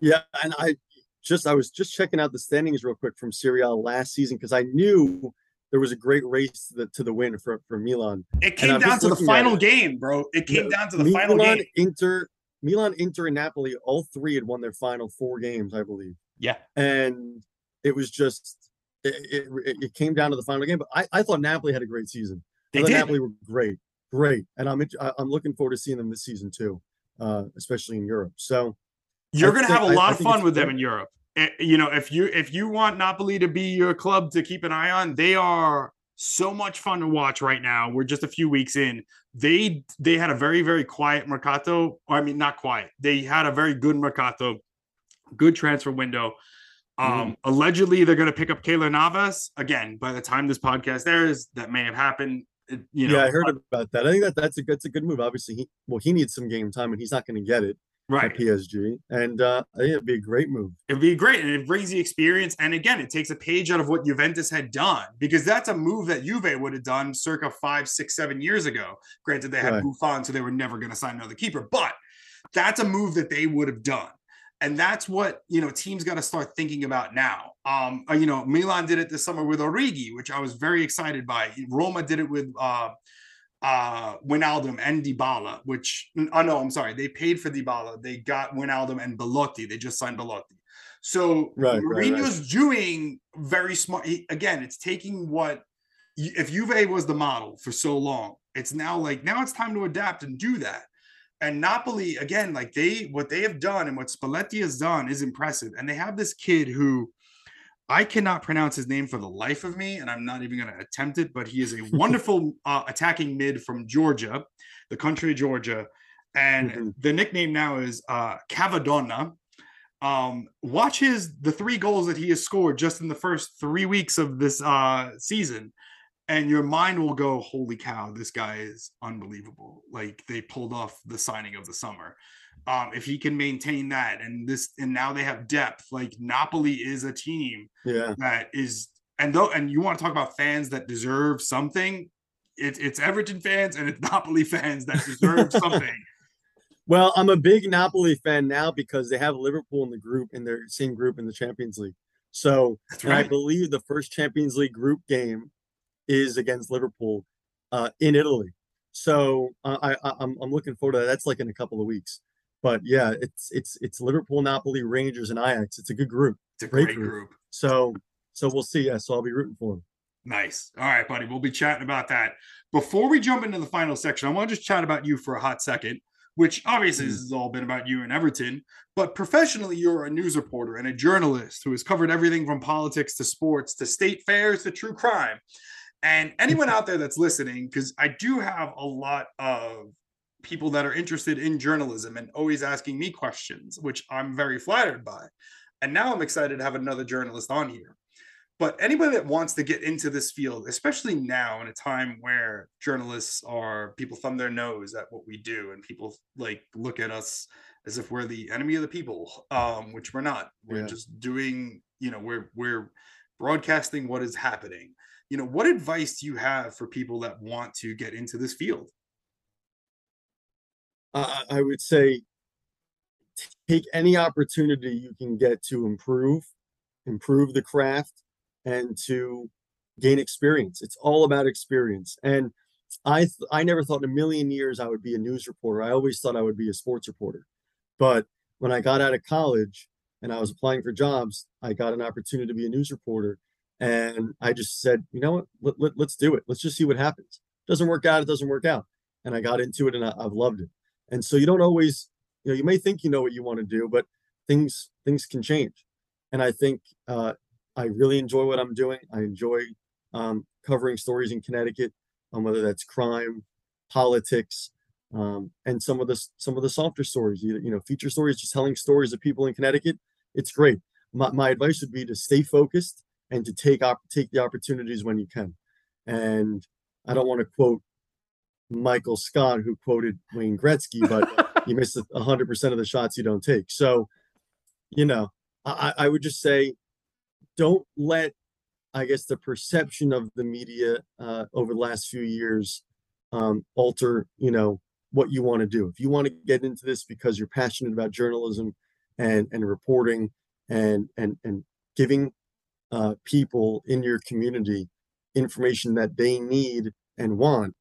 [0.00, 0.76] Yeah, and I
[1.22, 4.36] just I was just checking out the standings real quick from Serie A last season
[4.36, 5.32] because I knew
[5.70, 8.24] there was a great race to the, to the win for, for Milan.
[8.40, 10.24] It came down to the final game, bro.
[10.32, 11.64] It came Yeah, down to the Milan, final game.
[11.74, 12.28] Inter,
[12.62, 16.14] Milan, Inter, and Napoli, all three had won their final four games, I believe.
[16.38, 16.56] Yeah.
[16.76, 17.42] And
[17.82, 18.70] it was just
[19.02, 20.78] it, it, it came down to the final game.
[20.78, 22.44] But I, I thought Napoli had a great season.
[22.72, 22.98] They I thought did.
[22.98, 23.78] Napoli were great,
[24.14, 26.80] great, and I'm I- I'm looking forward to seeing them this season too,
[27.20, 28.32] uh, especially in Europe.
[28.36, 28.76] So
[29.32, 31.08] You're I gonna think- have a lot I of think fun with them in Europe.
[31.58, 34.70] You know, if you if you want Napoli to be your club to keep an
[34.72, 37.90] eye on, they are so much fun to watch right now.
[37.90, 39.02] We're just a few weeks in.
[39.34, 41.98] They they had a very very quiet mercato.
[42.06, 42.90] Or I mean, not quiet.
[43.00, 44.58] They had a very good mercato,
[45.36, 46.34] good transfer window.
[46.98, 47.36] Um, Mm.
[47.42, 49.96] allegedly they're going to pick up Keylor Navas again.
[49.96, 52.44] By the time this podcast airs, that may have happened.
[52.92, 54.06] You know, yeah, I heard about that.
[54.06, 55.20] I think that that's a that's a good move.
[55.20, 57.76] Obviously, he well he needs some game time, and he's not going to get it
[58.08, 58.32] right.
[58.32, 58.98] at PSG.
[59.10, 60.72] And uh, I think it'd be a great move.
[60.88, 62.56] It'd be great, and it brings the experience.
[62.58, 65.76] And again, it takes a page out of what Juventus had done because that's a
[65.76, 68.94] move that Juve would have done circa five, six, seven years ago.
[69.24, 69.82] Granted, they had Right.
[69.82, 71.94] Buffon, so they were never going to sign another keeper, but
[72.52, 74.10] that's a move that they would have done.
[74.60, 77.52] And that's what you know teams got to start thinking about now.
[77.64, 80.82] Um, uh, you know, Milan did it this summer with Origi, which I was very
[80.82, 81.50] excited by.
[81.68, 82.90] Roma did it with uh,
[83.62, 88.02] uh, Wijnaldum and Dybala, which oh no, I'm sorry, they paid for Dybala.
[88.02, 89.66] They got Wijnaldum and Belotti.
[89.66, 90.54] They just signed Belotti.
[91.00, 92.12] So Right, right, right.
[92.12, 94.06] Mourinho's doing very smart.
[94.06, 95.62] He, again, it's taking what
[96.16, 99.84] if Juve was the model for so long, it's now like now it's time to
[99.84, 100.82] adapt and do that.
[101.44, 105.20] And Napoli, again, like they what they have done and what Spalletti has done is
[105.20, 105.72] impressive.
[105.78, 107.12] And they have this kid who
[107.86, 110.72] I cannot pronounce his name for the life of me, and I'm not even going
[110.72, 111.34] to attempt it.
[111.34, 114.44] But he is a wonderful uh, attacking mid from Georgia,
[114.88, 115.86] the country of Georgia,
[116.34, 116.94] and Mhm.
[116.98, 119.32] the nickname now is uh, Kvaradona.
[120.00, 123.86] Um, watch his the three goals that he has scored just in the first three
[123.86, 125.72] weeks of this uh, season,
[126.28, 131.00] and your mind will go, "Holy cow, this guy is unbelievable!" Like they pulled off
[131.06, 132.16] the signing of the summer.
[132.66, 135.86] Um, if he can maintain that, and this, and now they have depth.
[135.90, 140.12] Like Napoli is a team Yeah, that is and though and you want to talk
[140.12, 142.10] about fans that deserve something
[142.56, 146.04] it, it's everton fans and it's napoli fans that deserve something
[146.86, 150.44] Well, I'm a big Napoli fan now because they have Liverpool in the group in
[150.44, 151.94] their same group in the Champions League.
[152.30, 155.50] So, and I believe the first Champions League group game
[156.08, 157.24] is against Liverpool
[157.72, 158.48] uh, in Italy.
[158.92, 161.06] So uh, I, I I'm I'm looking forward to that.
[161.06, 162.20] That's like in a couple of weeks.
[162.62, 165.78] But yeah, it's it's it's Liverpool, Napoli, Rangers, and Ajax.
[165.78, 166.36] It's a good group.
[166.56, 167.10] it's a great great group.
[167.10, 167.94] group So
[168.32, 168.86] so we'll see.
[168.86, 169.82] Yeah, so I'll be rooting for them.
[170.24, 172.32] nice all right buddy we'll be chatting about that
[172.72, 175.34] before we jump into the final section i want to just chat about you for
[175.34, 176.00] a hot second
[176.36, 178.64] which obviously this has all been about you and everton
[178.96, 183.14] but professionally you're a news reporter and a journalist who has covered everything from politics
[183.16, 185.38] to sports to state fairs to true crime
[186.04, 189.86] And anyone out there that's listening, because I do have a lot of
[190.42, 195.02] people that are interested in journalism and always asking me questions, which I'm very flattered
[195.02, 195.26] by.
[195.80, 197.96] And now I'm excited to have another journalist on here.
[198.58, 202.68] But anybody that wants to get into this field, especially now in a time where
[202.80, 207.10] journalists are people thumb their nose at what we do and people like look at
[207.10, 207.48] us
[207.86, 210.50] as if we're the enemy of the people, um, which we're not.
[210.66, 210.86] We're Yeah.
[210.86, 212.92] just doing, you know, we're we're
[213.40, 214.94] broadcasting what is happening.
[215.30, 218.54] You know, what advice do you have for people that want to get into this
[218.54, 218.90] field?
[221.14, 222.22] I, I would say
[223.68, 226.44] take any opportunity you can get to improve,
[227.06, 228.22] improve the craft,
[228.64, 229.48] and to
[230.00, 230.82] gain experience.
[230.82, 232.16] It's all about experience.
[232.22, 232.52] And
[233.04, 235.82] I th- I never thought in a million years I would be a news reporter.
[235.82, 237.46] I always thought I would be a sports reporter.
[237.98, 238.26] But
[238.58, 239.88] when I got out of college
[240.22, 243.38] and I was applying for jobs, I got an opportunity to be a news reporter.
[243.84, 246.44] And I just said, you know what, let, let, let's do it.
[246.48, 247.40] Let's just see what happens.
[247.68, 248.86] Doesn't work out, it doesn't work out.
[249.26, 250.70] And I got into it and I, I've loved it.
[251.10, 252.08] And so you don't always,
[252.44, 254.06] you know, you may think you know what you want to do, but
[254.48, 255.84] things things can change.
[256.32, 257.34] And I think uh,
[257.76, 259.00] I really enjoy what I'm doing.
[259.12, 259.60] I enjoy
[260.14, 261.92] um, covering stories in Connecticut,
[262.32, 263.42] um, whether that's crime,
[263.90, 264.70] politics,
[265.12, 267.42] um, and some of the some of the softer stories.
[267.42, 269.98] You, you know, feature stories, just telling stories of people in Connecticut.
[270.34, 270.80] It's great.
[271.12, 273.04] My, my advice would be to stay focused
[273.34, 275.54] and to take take the opportunities when you can.
[276.06, 276.64] And
[277.06, 277.82] I don't want to quote
[278.70, 281.28] Michael Scott, who quoted Wayne Gretzky, but
[281.66, 283.70] you miss hundred percent of the shots you don't take.
[283.70, 284.08] So,
[284.90, 285.32] you know,
[285.64, 286.74] I, I would just say,
[287.56, 288.34] don't let,
[288.94, 292.84] I guess, the perception of the media uh, over the last few years
[293.32, 294.80] um, alter, you know,
[295.10, 295.88] what you want to do.
[295.88, 298.76] If you want to get into this because you're passionate about journalism
[299.18, 300.30] and and reporting
[300.68, 301.64] and and and
[301.96, 302.32] giving
[302.94, 304.88] uh, people in your community
[305.34, 307.74] information that they need and want,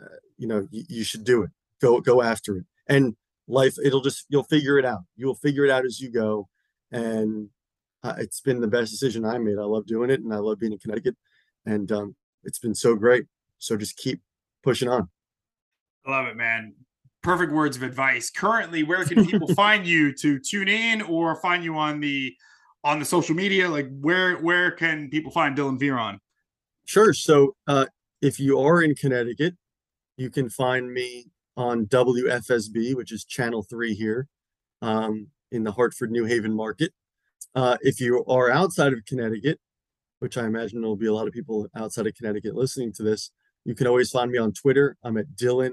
[0.00, 1.50] uh, you know, you, you should do it.
[1.80, 2.64] Go go after it.
[2.86, 3.16] And
[3.48, 5.00] life, it'll just you'll figure it out.
[5.16, 6.48] You'll figure it out as you go.
[6.92, 7.48] And
[8.04, 9.58] uh, it's been the best decision I made.
[9.58, 11.16] I love doing it, and I love being in Connecticut,
[11.66, 13.24] and um, it's been so great.
[13.58, 14.20] So just keep
[14.62, 15.08] pushing on.
[16.06, 16.74] I love it, man.
[17.22, 18.30] Perfect words of advice.
[18.30, 22.34] Currently, where can people find you to tune in or find you on the
[22.84, 23.68] on the social media?
[23.68, 26.18] Like where where can people find Dylan Fearon?
[26.84, 27.12] Sure.
[27.12, 27.86] So uh,
[28.20, 29.54] if you are in Connecticut,
[30.16, 31.26] you can find me
[31.56, 34.28] on WFSB, which is Channel Three here
[34.80, 36.92] um, in the Hartford New Haven market.
[37.54, 39.58] Uh, if you are outside of Connecticut,
[40.20, 43.30] which I imagine there'll be a lot of people outside of Connecticut listening to this,
[43.64, 44.96] you can always find me on Twitter.
[45.04, 45.72] I'm at Dylan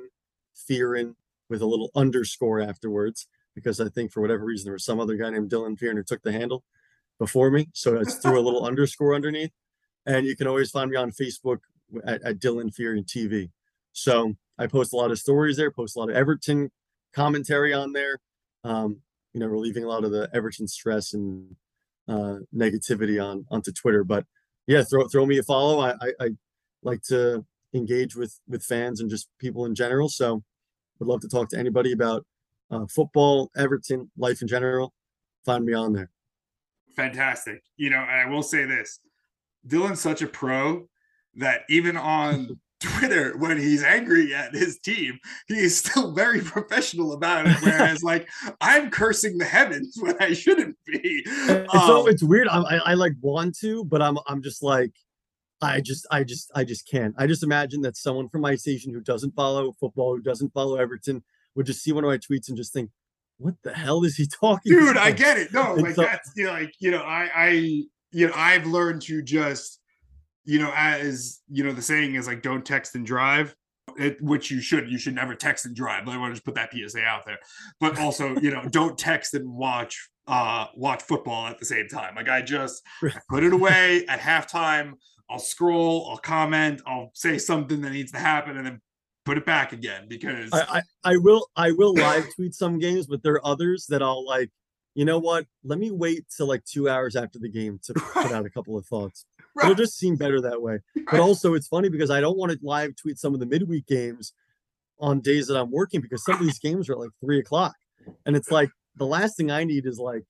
[0.70, 1.16] Fearon
[1.50, 5.16] with a little underscore afterwards because I think for whatever reason there was some other
[5.16, 6.64] guy named Dylan Fearon who took the handle
[7.20, 9.52] before me, so it's through a little underscore underneath.
[10.06, 11.60] And you can always find me on Facebook
[12.06, 13.52] at, at Dylan Fearon TV.
[13.92, 16.72] So I post a lot of stories there, post a lot of Everton
[17.14, 18.20] commentary on there.
[18.64, 19.02] Um,
[19.34, 21.56] you know, relieving a lot of the Everton stress and
[22.08, 24.04] uh, negativity on onto Twitter.
[24.04, 24.26] But
[24.68, 25.80] yeah, throw throw me a follow.
[25.80, 26.30] I, I, I
[26.82, 30.10] like to engage with with fans and just people in general.
[30.10, 30.44] So
[31.00, 32.26] would love to talk to anybody about
[32.72, 34.94] uh, football, Everton, life in general.
[35.46, 36.10] Find me on there.
[37.00, 37.64] Fantastic.
[37.78, 39.00] You know, and I will say this
[39.68, 40.88] Dylan's such a pro
[41.36, 47.14] that even on Twitter, when he's angry at his team, he is still very professional
[47.14, 47.58] about it.
[47.62, 48.28] Whereas, like,
[48.62, 51.26] I'm cursing the heavens when I shouldn't be.
[51.50, 52.48] Um, so, it's weird.
[52.48, 54.92] I, I, I like want to, but I'm I'm just like,
[55.62, 57.16] I just, I just, I just can't.
[57.18, 60.76] I just imagine that someone from my station who doesn't follow football, who doesn't follow
[60.76, 61.24] Everton,
[61.56, 62.90] would just see one of my tweets and just think,
[63.40, 65.04] "What the hell is he talking?" Dude, about?
[65.04, 65.54] I get it.
[65.54, 67.50] No, like so, that's you know, like you know, I, I,
[68.12, 69.80] you know, I've learned to just,
[70.46, 73.56] you know, as you know, the saying is like, "Don't text and drive."
[73.98, 76.46] It, which you should you should never text and drive but i want to just
[76.46, 77.40] put that psa out there
[77.80, 82.14] but also you know don't text and watch uh watch football at the same time
[82.16, 84.94] like i just I put it away at halftime
[85.30, 88.82] I'll scroll, I'll comment, I'll say something that needs to happen, and then
[89.26, 90.60] put it back again because I,
[91.04, 94.26] I, I will I will live tweet some games, but there are others that I'll
[94.26, 94.50] like.
[94.96, 95.46] You know what?
[95.64, 98.28] Let me wait till like two hours after the game to right.
[98.28, 99.26] put out a couple of thoughts.
[99.56, 99.66] Right.
[99.66, 100.80] It'll just seem better that way.
[100.96, 101.06] Right.
[101.12, 103.86] But also, it's funny because I don't want to live tweet some of the midweek
[103.86, 104.34] games
[105.00, 107.76] on days that I'm working because some of these games are at like three o'clock,
[108.26, 110.24] and it's like the last thing I need is like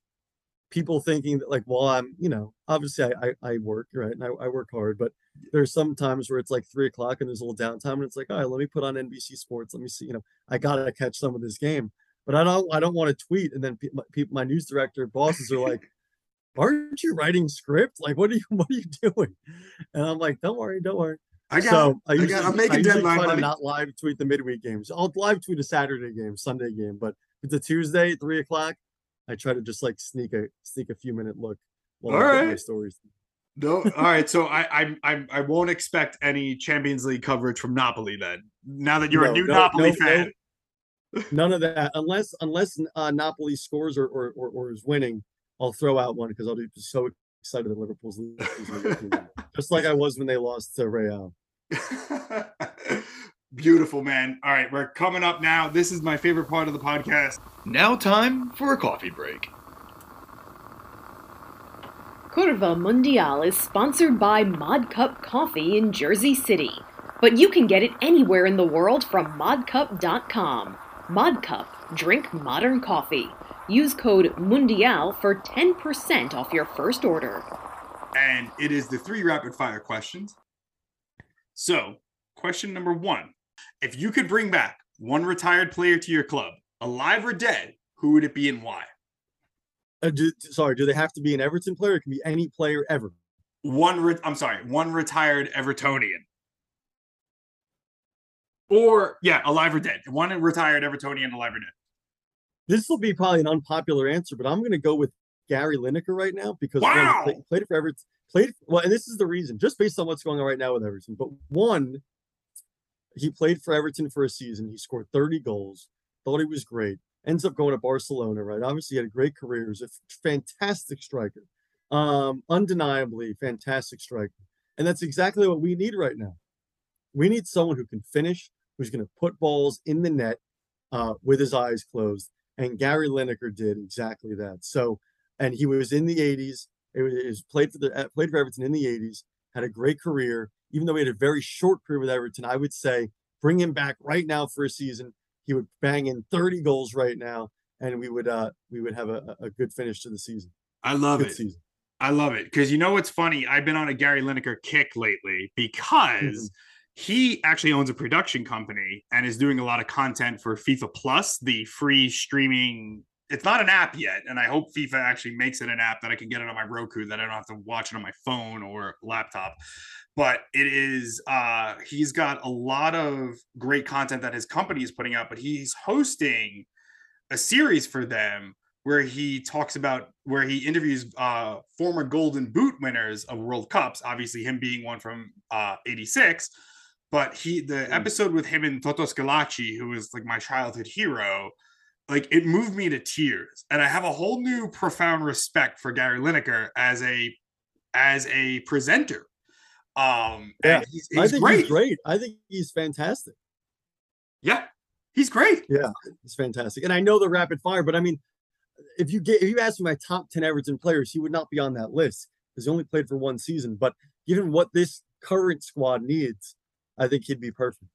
[0.70, 4.12] people thinking that like, well, I'm, you know, obviously I, I, I work, right.
[4.12, 5.12] And I, I, work hard, but
[5.52, 8.16] there's some times where it's like three o'clock and there's a little downtime and it's
[8.16, 9.74] like, all right, let me put on NBC sports.
[9.74, 11.92] Let me see, you know, I got to catch some of this game,
[12.26, 13.54] but I don't, I don't want to tweet.
[13.54, 15.90] And then people, my, my news director bosses are like,
[16.58, 17.98] aren't you writing script?
[18.00, 19.36] Like, what are you, what are you doing?
[19.94, 21.18] And I'm like, don't worry, don't worry.
[21.52, 23.18] I got, so I, usually, I got, I'm making I deadline.
[23.18, 24.92] Try to not live tweet the midweek games.
[24.92, 28.76] I'll live tweet a Saturday game, Sunday game, but it's a Tuesday, three o'clock.
[29.30, 31.58] I try to just like sneak a sneak a few minute look
[32.02, 32.48] while all I right.
[32.48, 33.00] my stories.
[33.56, 34.30] No, all right.
[34.30, 38.44] So I, I I won't expect any Champions League coverage from Napoli then.
[38.66, 40.32] Now that you're no, a new no, Napoli no, fan.
[41.32, 45.24] None of that, unless unless uh, Napoli scores or, or, or or is winning,
[45.60, 47.10] I'll throw out one because I'll be so
[47.42, 49.12] excited that Liverpool's losing,
[49.56, 51.34] just like I was when they lost to Real.
[53.56, 54.40] Beautiful, man.
[54.44, 55.68] All right, we're coming up now.
[55.68, 57.40] This is my favorite part of the podcast.
[57.66, 59.50] Now, time for a coffee break.
[62.30, 66.70] Curva Mundial is sponsored by Mod Cup Coffee in Jersey City,
[67.22, 70.78] but you can get it anywhere in the world from modcup.com.
[71.10, 73.30] Mod Cup, drink modern coffee.
[73.68, 77.44] Use code MUNDIAL for 10% off your first order.
[78.16, 80.36] And it is the three rapid fire questions.
[81.56, 81.96] So,
[82.36, 83.34] question number one
[83.82, 88.12] if you could bring back one retired player to your club, alive or dead, who
[88.12, 88.84] would it be and why?
[90.02, 91.96] Uh, do, sorry, do they have to be an Everton player?
[91.96, 93.12] It can be any player ever.
[93.64, 94.00] one.
[94.02, 96.24] Re- I'm sorry, one retired Evertonian.
[98.70, 100.02] Or yeah, alive or dead.
[100.08, 101.70] One retired Evertonian, alive or dead.
[102.68, 105.12] This will be probably an unpopular answer, but I'm going to go with
[105.50, 107.26] Gary Lineker right now because one, Wow!
[107.50, 107.98] played for Everton.
[108.32, 110.74] Played well, and this is the reason, just based on what's going on right now
[110.76, 111.16] with Everton.
[111.18, 112.04] But one,
[113.16, 114.70] he played for Everton for a season.
[114.70, 115.88] He scored 30 goals.
[116.26, 117.00] Thought he was great.
[117.26, 118.64] Ends up going to Barcelona, right?
[118.64, 119.64] Obviously, had a great career.
[119.64, 119.90] He was a
[120.24, 121.44] fantastic striker,
[121.92, 124.34] um, undeniably fantastic striker,
[124.78, 126.36] and that's exactly what we need right now.
[127.14, 130.38] We need someone who can finish, who's going to put balls in the net
[130.92, 132.30] uh, with his eyes closed.
[132.58, 134.60] And Gary Lineker did exactly that.
[134.62, 135.00] So,
[135.40, 136.68] and he was in the 80s.
[136.94, 139.24] It was, it was played for the uh, played for Everton in the 80s.
[139.54, 142.46] Had a great career, even though he had a very short career with Everton.
[142.46, 143.10] I would say
[143.42, 145.14] bring him back right now for a season.
[145.46, 147.50] He would bang in 30 goals right now,
[147.80, 150.52] and we would uh we would have a, a good finish to the season.
[150.84, 151.36] I love Good it.
[151.36, 151.62] season.
[152.00, 153.46] I love it because you know what's funny?
[153.46, 156.50] I've been on a Gary Lineker kick lately because
[156.96, 160.94] he actually owns a production company and is doing a lot of content for FIFA
[160.94, 163.04] Plus, the free streaming.
[163.30, 166.10] It's not an app yet, and I hope FIFA actually makes it an app that
[166.10, 168.02] I can get it on my Roku that I don't have to watch it on
[168.02, 169.56] my phone or laptop.
[170.16, 174.92] But it is uh he's got a lot of great content that his company is
[174.92, 176.66] putting out, but he's hosting
[177.32, 182.76] a series for them where he talks about where he interviews uh former golden boot
[182.82, 186.50] winners of world cups obviously him being one from uh 86
[187.12, 191.52] but he the episode with him and Toto Schillaci who is like my childhood hero
[192.10, 195.92] like it moved me to tears and i have a whole new profound respect for
[195.92, 197.34] gary lineker as a
[197.94, 199.26] as a presenter
[199.96, 201.60] um Yeah, and he's, I think great.
[201.60, 201.98] he's great.
[202.06, 203.34] I think he's fantastic.
[204.42, 204.66] yeah
[205.14, 205.92] he's great yeah
[206.24, 206.84] He's fantastic.
[206.84, 208.20] And I know the rapid fire, but I mean,
[208.98, 211.50] if you get if you ask me my top 10 Everton players, he would not
[211.50, 213.76] be on that list because he only played for one season.
[213.76, 213.94] But
[214.28, 216.56] given what this current squad needs,
[216.98, 217.86] I think he'd be perfect.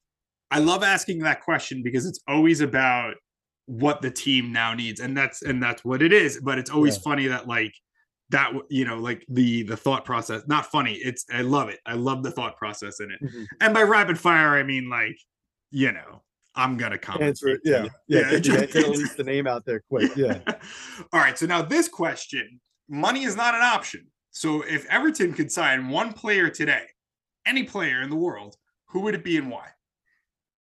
[0.51, 3.15] I love asking that question because it's always about
[3.67, 6.41] what the team now needs, and that's and that's what it is.
[6.43, 7.03] But it's always Yeah.
[7.03, 7.75] funny that like
[8.31, 10.43] that you know like the the thought process.
[10.47, 10.95] Not funny.
[10.95, 11.81] It's I love it.
[11.87, 13.23] I love the thought process in it.
[13.23, 13.47] Mhm.
[13.61, 15.17] And by rapid fire, I mean like
[15.71, 16.23] you know
[16.55, 17.23] I'm gonna comment.
[17.25, 17.61] Answer it.
[17.65, 17.85] Yeah.
[18.07, 18.21] Yeah.
[18.21, 20.15] Yeah, get, just- get, get at least the name out there quick.
[20.17, 20.41] Yeah.
[21.13, 21.37] All right.
[21.39, 24.07] So now this question: money is not an option.
[24.31, 26.87] So if Everton could sign one player today,
[27.47, 28.57] any player in the world,
[28.87, 29.69] who would it be and why?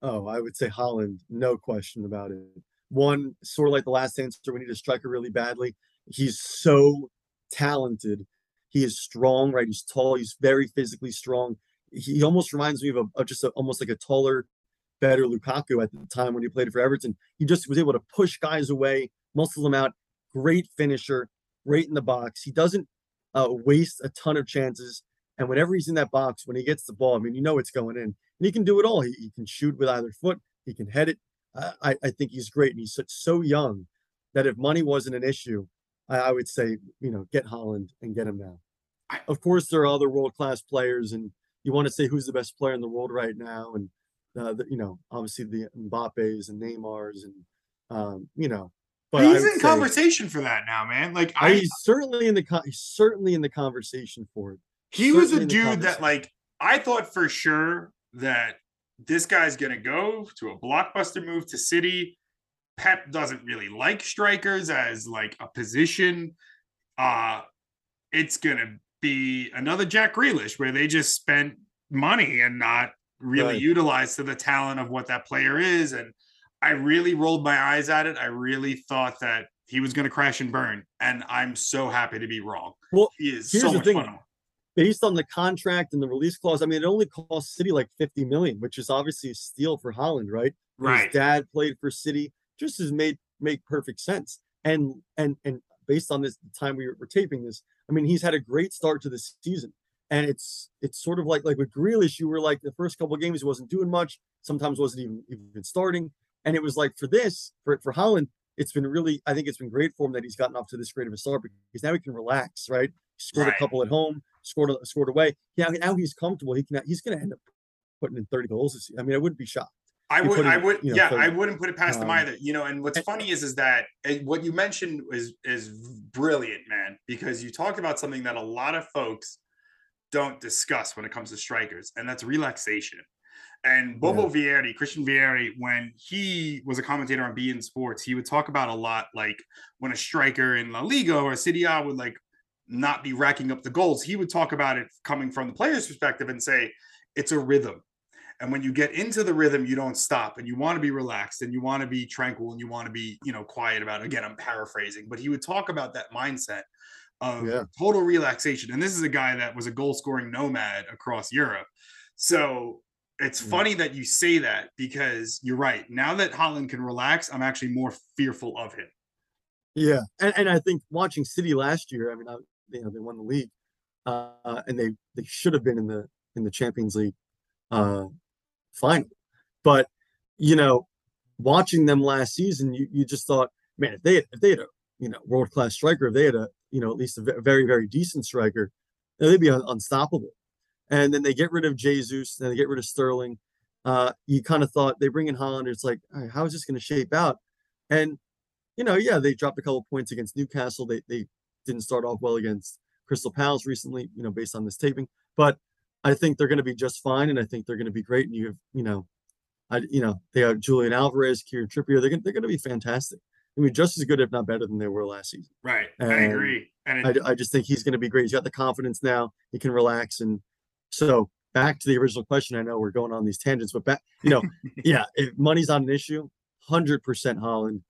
[0.02, 2.44] Oh, I would say Haaland, no question about it.
[2.94, 5.76] One, sort of like the last answer, we need a striker really badly.
[6.06, 7.10] He's so
[7.52, 8.28] talented.
[8.70, 9.66] He is strong, right?
[9.66, 10.16] He's tall.
[10.16, 11.56] He's very physically strong.
[11.92, 14.46] He almost reminds me of, a, of just a, almost like a taller,
[15.02, 17.18] better Lukaku at the time when he played for Everton.
[17.40, 19.94] He just was able to push guys away, muscle them out.
[20.32, 21.30] Great finisher,
[21.68, 22.44] great in the box.
[22.44, 22.88] He doesn't
[23.34, 25.02] uh, waste a ton of chances.
[25.40, 27.58] And whenever he's in that box, when he gets the ball, I mean, you know
[27.58, 28.04] it's going in.
[28.04, 29.02] And he can do it all.
[29.02, 30.40] He, he can shoot with either foot.
[30.66, 31.18] He can head it.
[31.56, 32.72] I, I- think he's great.
[32.72, 33.88] And he's such, so young
[34.34, 35.68] that if money wasn't an issue,
[36.10, 38.60] I, I would say, you know, get Haaland and get him now.
[39.10, 41.32] I- Of course, there are other world class players, and
[41.64, 43.74] you want to say who's the best player in the world right now.
[43.76, 43.90] And,
[44.38, 47.34] uh, the, you know, obviously the Mbappe's and Neymar's and,
[47.90, 48.72] um, you know,
[49.12, 51.14] but he's in conversation for that now, man.
[51.14, 54.60] Like I- I, he's certainly in the con- he's certainly in the conversation for it.
[54.90, 58.56] he was a certainly in the dude that like I thought for sure that
[59.00, 62.18] this guy's gonna go to a blockbuster move to City.
[62.78, 66.36] Pep doesn't really like strikers as like a position.
[66.98, 67.42] Uh
[68.12, 71.56] it's gonna be another Jack Grealish where they just spent
[71.92, 73.62] money and not really Right.
[73.62, 75.94] utilized to the talent of what that player is.
[75.94, 76.14] And
[76.62, 78.18] I really rolled my eyes at it.
[78.18, 80.84] I really thought that he was gonna crash and burn.
[81.00, 82.74] And I'm so happy to be wrong.
[82.92, 83.96] Well, he is here's so the thing.
[83.96, 84.20] fun.
[84.76, 87.90] Based on the contract and the release clause, I mean, it only cost City like
[88.00, 90.54] 50 million, which is obviously a steal for Haaland, right?
[90.80, 91.06] Right.
[91.06, 94.40] His dad played for City, just has made make perfect sense.
[94.64, 98.34] And and and based on this time we were, taping this, I mean, he's had
[98.34, 99.74] a great start to the season.
[100.10, 103.14] And it's it's sort of like like with Grealish, you were like the first couple
[103.16, 106.12] of games he wasn't doing much, sometimes wasn't even even starting.
[106.46, 109.58] And it was like for this, for for Haaland, it's been really, I think it's
[109.58, 111.84] been great for him that he's gotten off to this great of a start because
[111.84, 112.90] now he can relax, right?
[112.90, 113.56] He scored Right.
[113.56, 115.36] a couple at home, scored scored away.
[115.58, 116.54] Yeah, now he's comfortable.
[116.54, 117.40] He can he's going to end up
[118.02, 119.00] putting in 30 goals this year.
[119.00, 119.72] I mean, I wouldn't be shocked.
[120.10, 122.18] I would, I would, you know, yeah, so, I wouldn't put it past them um,
[122.18, 122.36] either.
[122.40, 125.70] You know, and what's and- funny is, is that eh, what you mentioned is is
[126.12, 129.40] brilliant, man, because you talked about something that a lot of folks
[130.12, 133.00] don't discuss when it comes to strikers, and that's relaxation.
[133.66, 138.26] And Bobo Vieri, Christian Vieri, when he was a commentator on beIN Sports, he would
[138.26, 139.38] talk about a lot like
[139.80, 142.18] when a striker in La Liga or Serie A would like
[142.68, 144.04] not be racking up the goals.
[144.04, 146.72] He would talk about it coming from the player's perspective and say
[147.16, 147.84] it's a rhythm.
[148.40, 150.92] And when you get into the rhythm, you don't stop and you want to be
[150.92, 153.84] relaxed and you want to be tranquil and you want to be, you know, quiet
[153.84, 154.06] about it.
[154.06, 156.64] Again, I'm paraphrasing, but he would talk about that mindset
[157.22, 157.64] of Yeah.
[157.78, 158.74] total relaxation.
[158.74, 161.68] And this is a guy that was a goal scoring nomad across Europe.
[162.16, 162.82] So
[163.20, 163.50] it's Mm.
[163.50, 165.90] funny that you say that because you're right.
[165.90, 168.90] Now that Haaland can relax, I'm actually more fearful of him.
[169.76, 172.36] Yeah, and, and I think watching City last year, I mean, I,
[172.70, 173.50] you know, they won the league,
[174.06, 177.16] uh, and they they should have been in the in the Champions League
[177.72, 178.06] uh,
[178.74, 179.10] final,
[179.64, 179.88] but
[180.38, 180.88] you know,
[181.38, 184.60] watching them last season, you you just thought, man, if they had, if they had
[184.60, 184.68] a
[185.00, 187.66] you know world class striker, if they had a you know at least a very
[187.66, 188.72] very decent striker,
[189.20, 190.32] they'd be un- unstoppable.
[190.90, 193.40] And then they get rid of Jesus, then they get rid of Sterling.
[193.86, 195.68] Uh, you kind of thought they bring in Haaland.
[195.68, 196.00] It's like,
[196.34, 197.38] how is this going to shape out?
[197.90, 198.18] And
[198.78, 200.86] you know, yeah, they dropped a couple points against Newcastle.
[200.86, 201.26] They they
[201.66, 205.08] didn't start off well against Crystal Palace recently, you know, based on this taping.
[205.36, 205.58] But
[206.04, 208.04] I think they're going to be just fine, and I think they're going to be
[208.04, 208.28] great.
[208.28, 209.08] And you have, you know,
[209.70, 212.02] I you know they have Julian Alvarez, Kieran Trippier.
[212.02, 213.20] They're going they're going to be fantastic.
[213.58, 215.54] I mean, just as good, if not better, than they were last season.
[215.64, 215.88] Right.
[216.00, 216.72] I agree.
[216.86, 218.24] And I, I just think he's going to be great.
[218.24, 219.32] He's got the confidence now.
[219.52, 220.20] He can relax.
[220.22, 220.42] And
[220.90, 222.58] so back to the original question.
[222.58, 224.42] I know we're going on these tangents, but back, you know,
[224.84, 226.30] yeah, if money's not an issue,
[226.68, 227.82] hundred percent Haaland.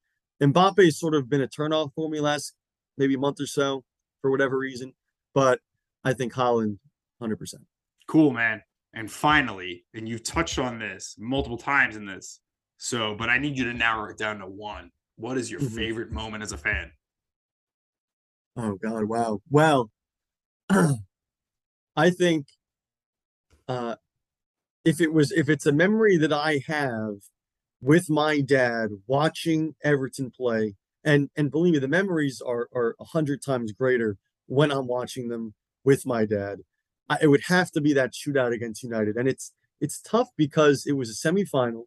[0.41, 2.53] Mbappe's sort of been a turnoff for me last
[2.97, 3.83] maybe a month or so
[4.21, 4.93] for whatever reason,
[5.33, 5.59] but
[6.03, 6.79] I think Haaland,
[7.19, 7.63] hundred percent.
[8.07, 8.61] cool, man.
[8.95, 12.39] And finally, and you've touched on this multiple times in this.
[12.77, 14.91] So, but I need you to narrow it down to one.
[15.15, 15.75] What is your Mhm.
[15.75, 16.91] favorite moment as a fan?
[18.55, 19.41] Oh God, wow.
[19.49, 19.89] Well,
[21.95, 22.47] I think
[23.67, 23.95] uh
[24.85, 27.15] if it was if it's a memory that I have
[27.81, 33.05] with my dad watching Everton play, and and believe me, the memories are are a
[33.05, 36.59] hundred times greater when I'm watching them with my dad.
[37.09, 39.51] I, it would have to be that shootout against United, and it's
[39.81, 41.83] it's tough because it was a semifinal.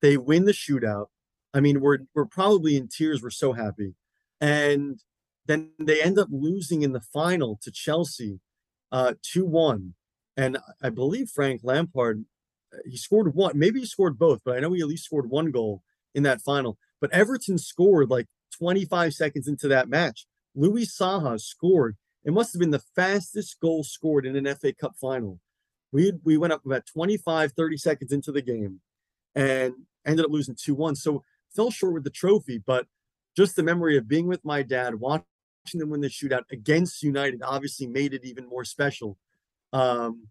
[0.00, 1.06] They win the shootout.
[1.52, 3.22] I mean, we're we're probably in tears.
[3.22, 3.94] We're so happy,
[4.40, 5.00] and
[5.46, 8.38] then they end up losing in the final to Chelsea,
[8.92, 9.94] uh, two one,
[10.36, 12.24] and I believe Frank Lampard,
[12.72, 15.28] uh, he scored one, maybe he scored both, but I know he at least scored
[15.28, 15.82] one goal
[16.14, 16.78] in that final.
[17.00, 18.26] But Everton scored like
[18.58, 20.26] 25 seconds into that match.
[20.54, 21.96] Louis Saha scored.
[22.24, 25.40] It must have been the fastest goal scored in an FA Cup final.
[25.92, 28.80] We we went up about 25, 30 seconds into the game,
[29.34, 29.74] and
[30.04, 30.96] ended up losing two one.
[30.96, 31.22] So
[31.54, 32.86] fell short with the trophy, but
[33.36, 35.24] just the memory of being with my dad, watching
[35.74, 39.16] them win the shootout against United obviously made it even more special.
[39.72, 40.28] Um,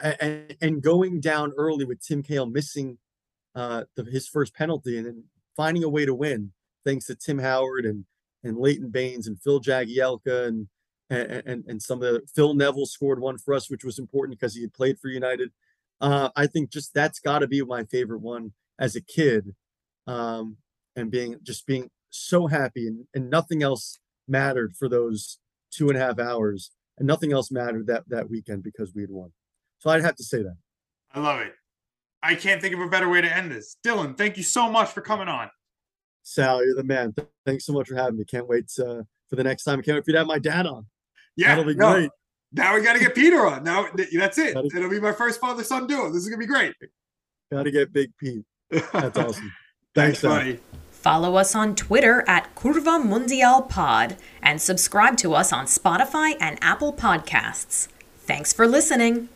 [0.00, 2.98] and, and going down early with Tim Cahill missing
[3.54, 5.24] uh, the, his first penalty and then
[5.60, 6.50] finding a way to win
[6.86, 8.06] thanks to Tim Howard and
[8.42, 10.68] and Leighton Baines and Phil Jagielka and
[11.10, 14.54] and, and some of the Phil Neville scored one for us, which was important because
[14.54, 15.50] he had played for United.
[16.00, 19.54] Uh, I think just that's got to be my favorite one as a kid,
[20.06, 20.56] um,
[20.96, 25.40] and being just being so happy and, and nothing else mattered for those
[25.70, 29.10] two and a half hours, and nothing else mattered that that weekend because we had
[29.10, 29.32] won.
[29.78, 30.56] So I'd have to say that.
[31.12, 31.52] I love it.
[32.22, 33.76] I can't think of a better way to end this.
[33.84, 35.50] Dylan, thank you so much for coming on.
[36.22, 37.14] Sal, you're the man.
[37.46, 38.24] Thanks so much for having me.
[38.24, 39.82] Can't wait uh, for the next time.
[39.82, 40.86] Can't wait for you to have my dad on.
[41.36, 42.10] Yeah, That'll be no, great.
[42.52, 43.64] Now we got to get Peter on.
[43.64, 44.54] Now that's it.
[44.54, 46.08] Gotta- It'll be my first father son duo.
[46.10, 46.74] This is gonna be great.
[47.50, 48.44] Got to get Big Pete.
[48.70, 49.52] That's awesome.
[49.94, 50.60] Thanks, Thanks, buddy.
[50.90, 56.58] Follow us on Twitter at Curva Mundial Pod and subscribe to us on Spotify and
[56.60, 57.88] Apple Podcasts.
[58.18, 59.30] Thanks for listening.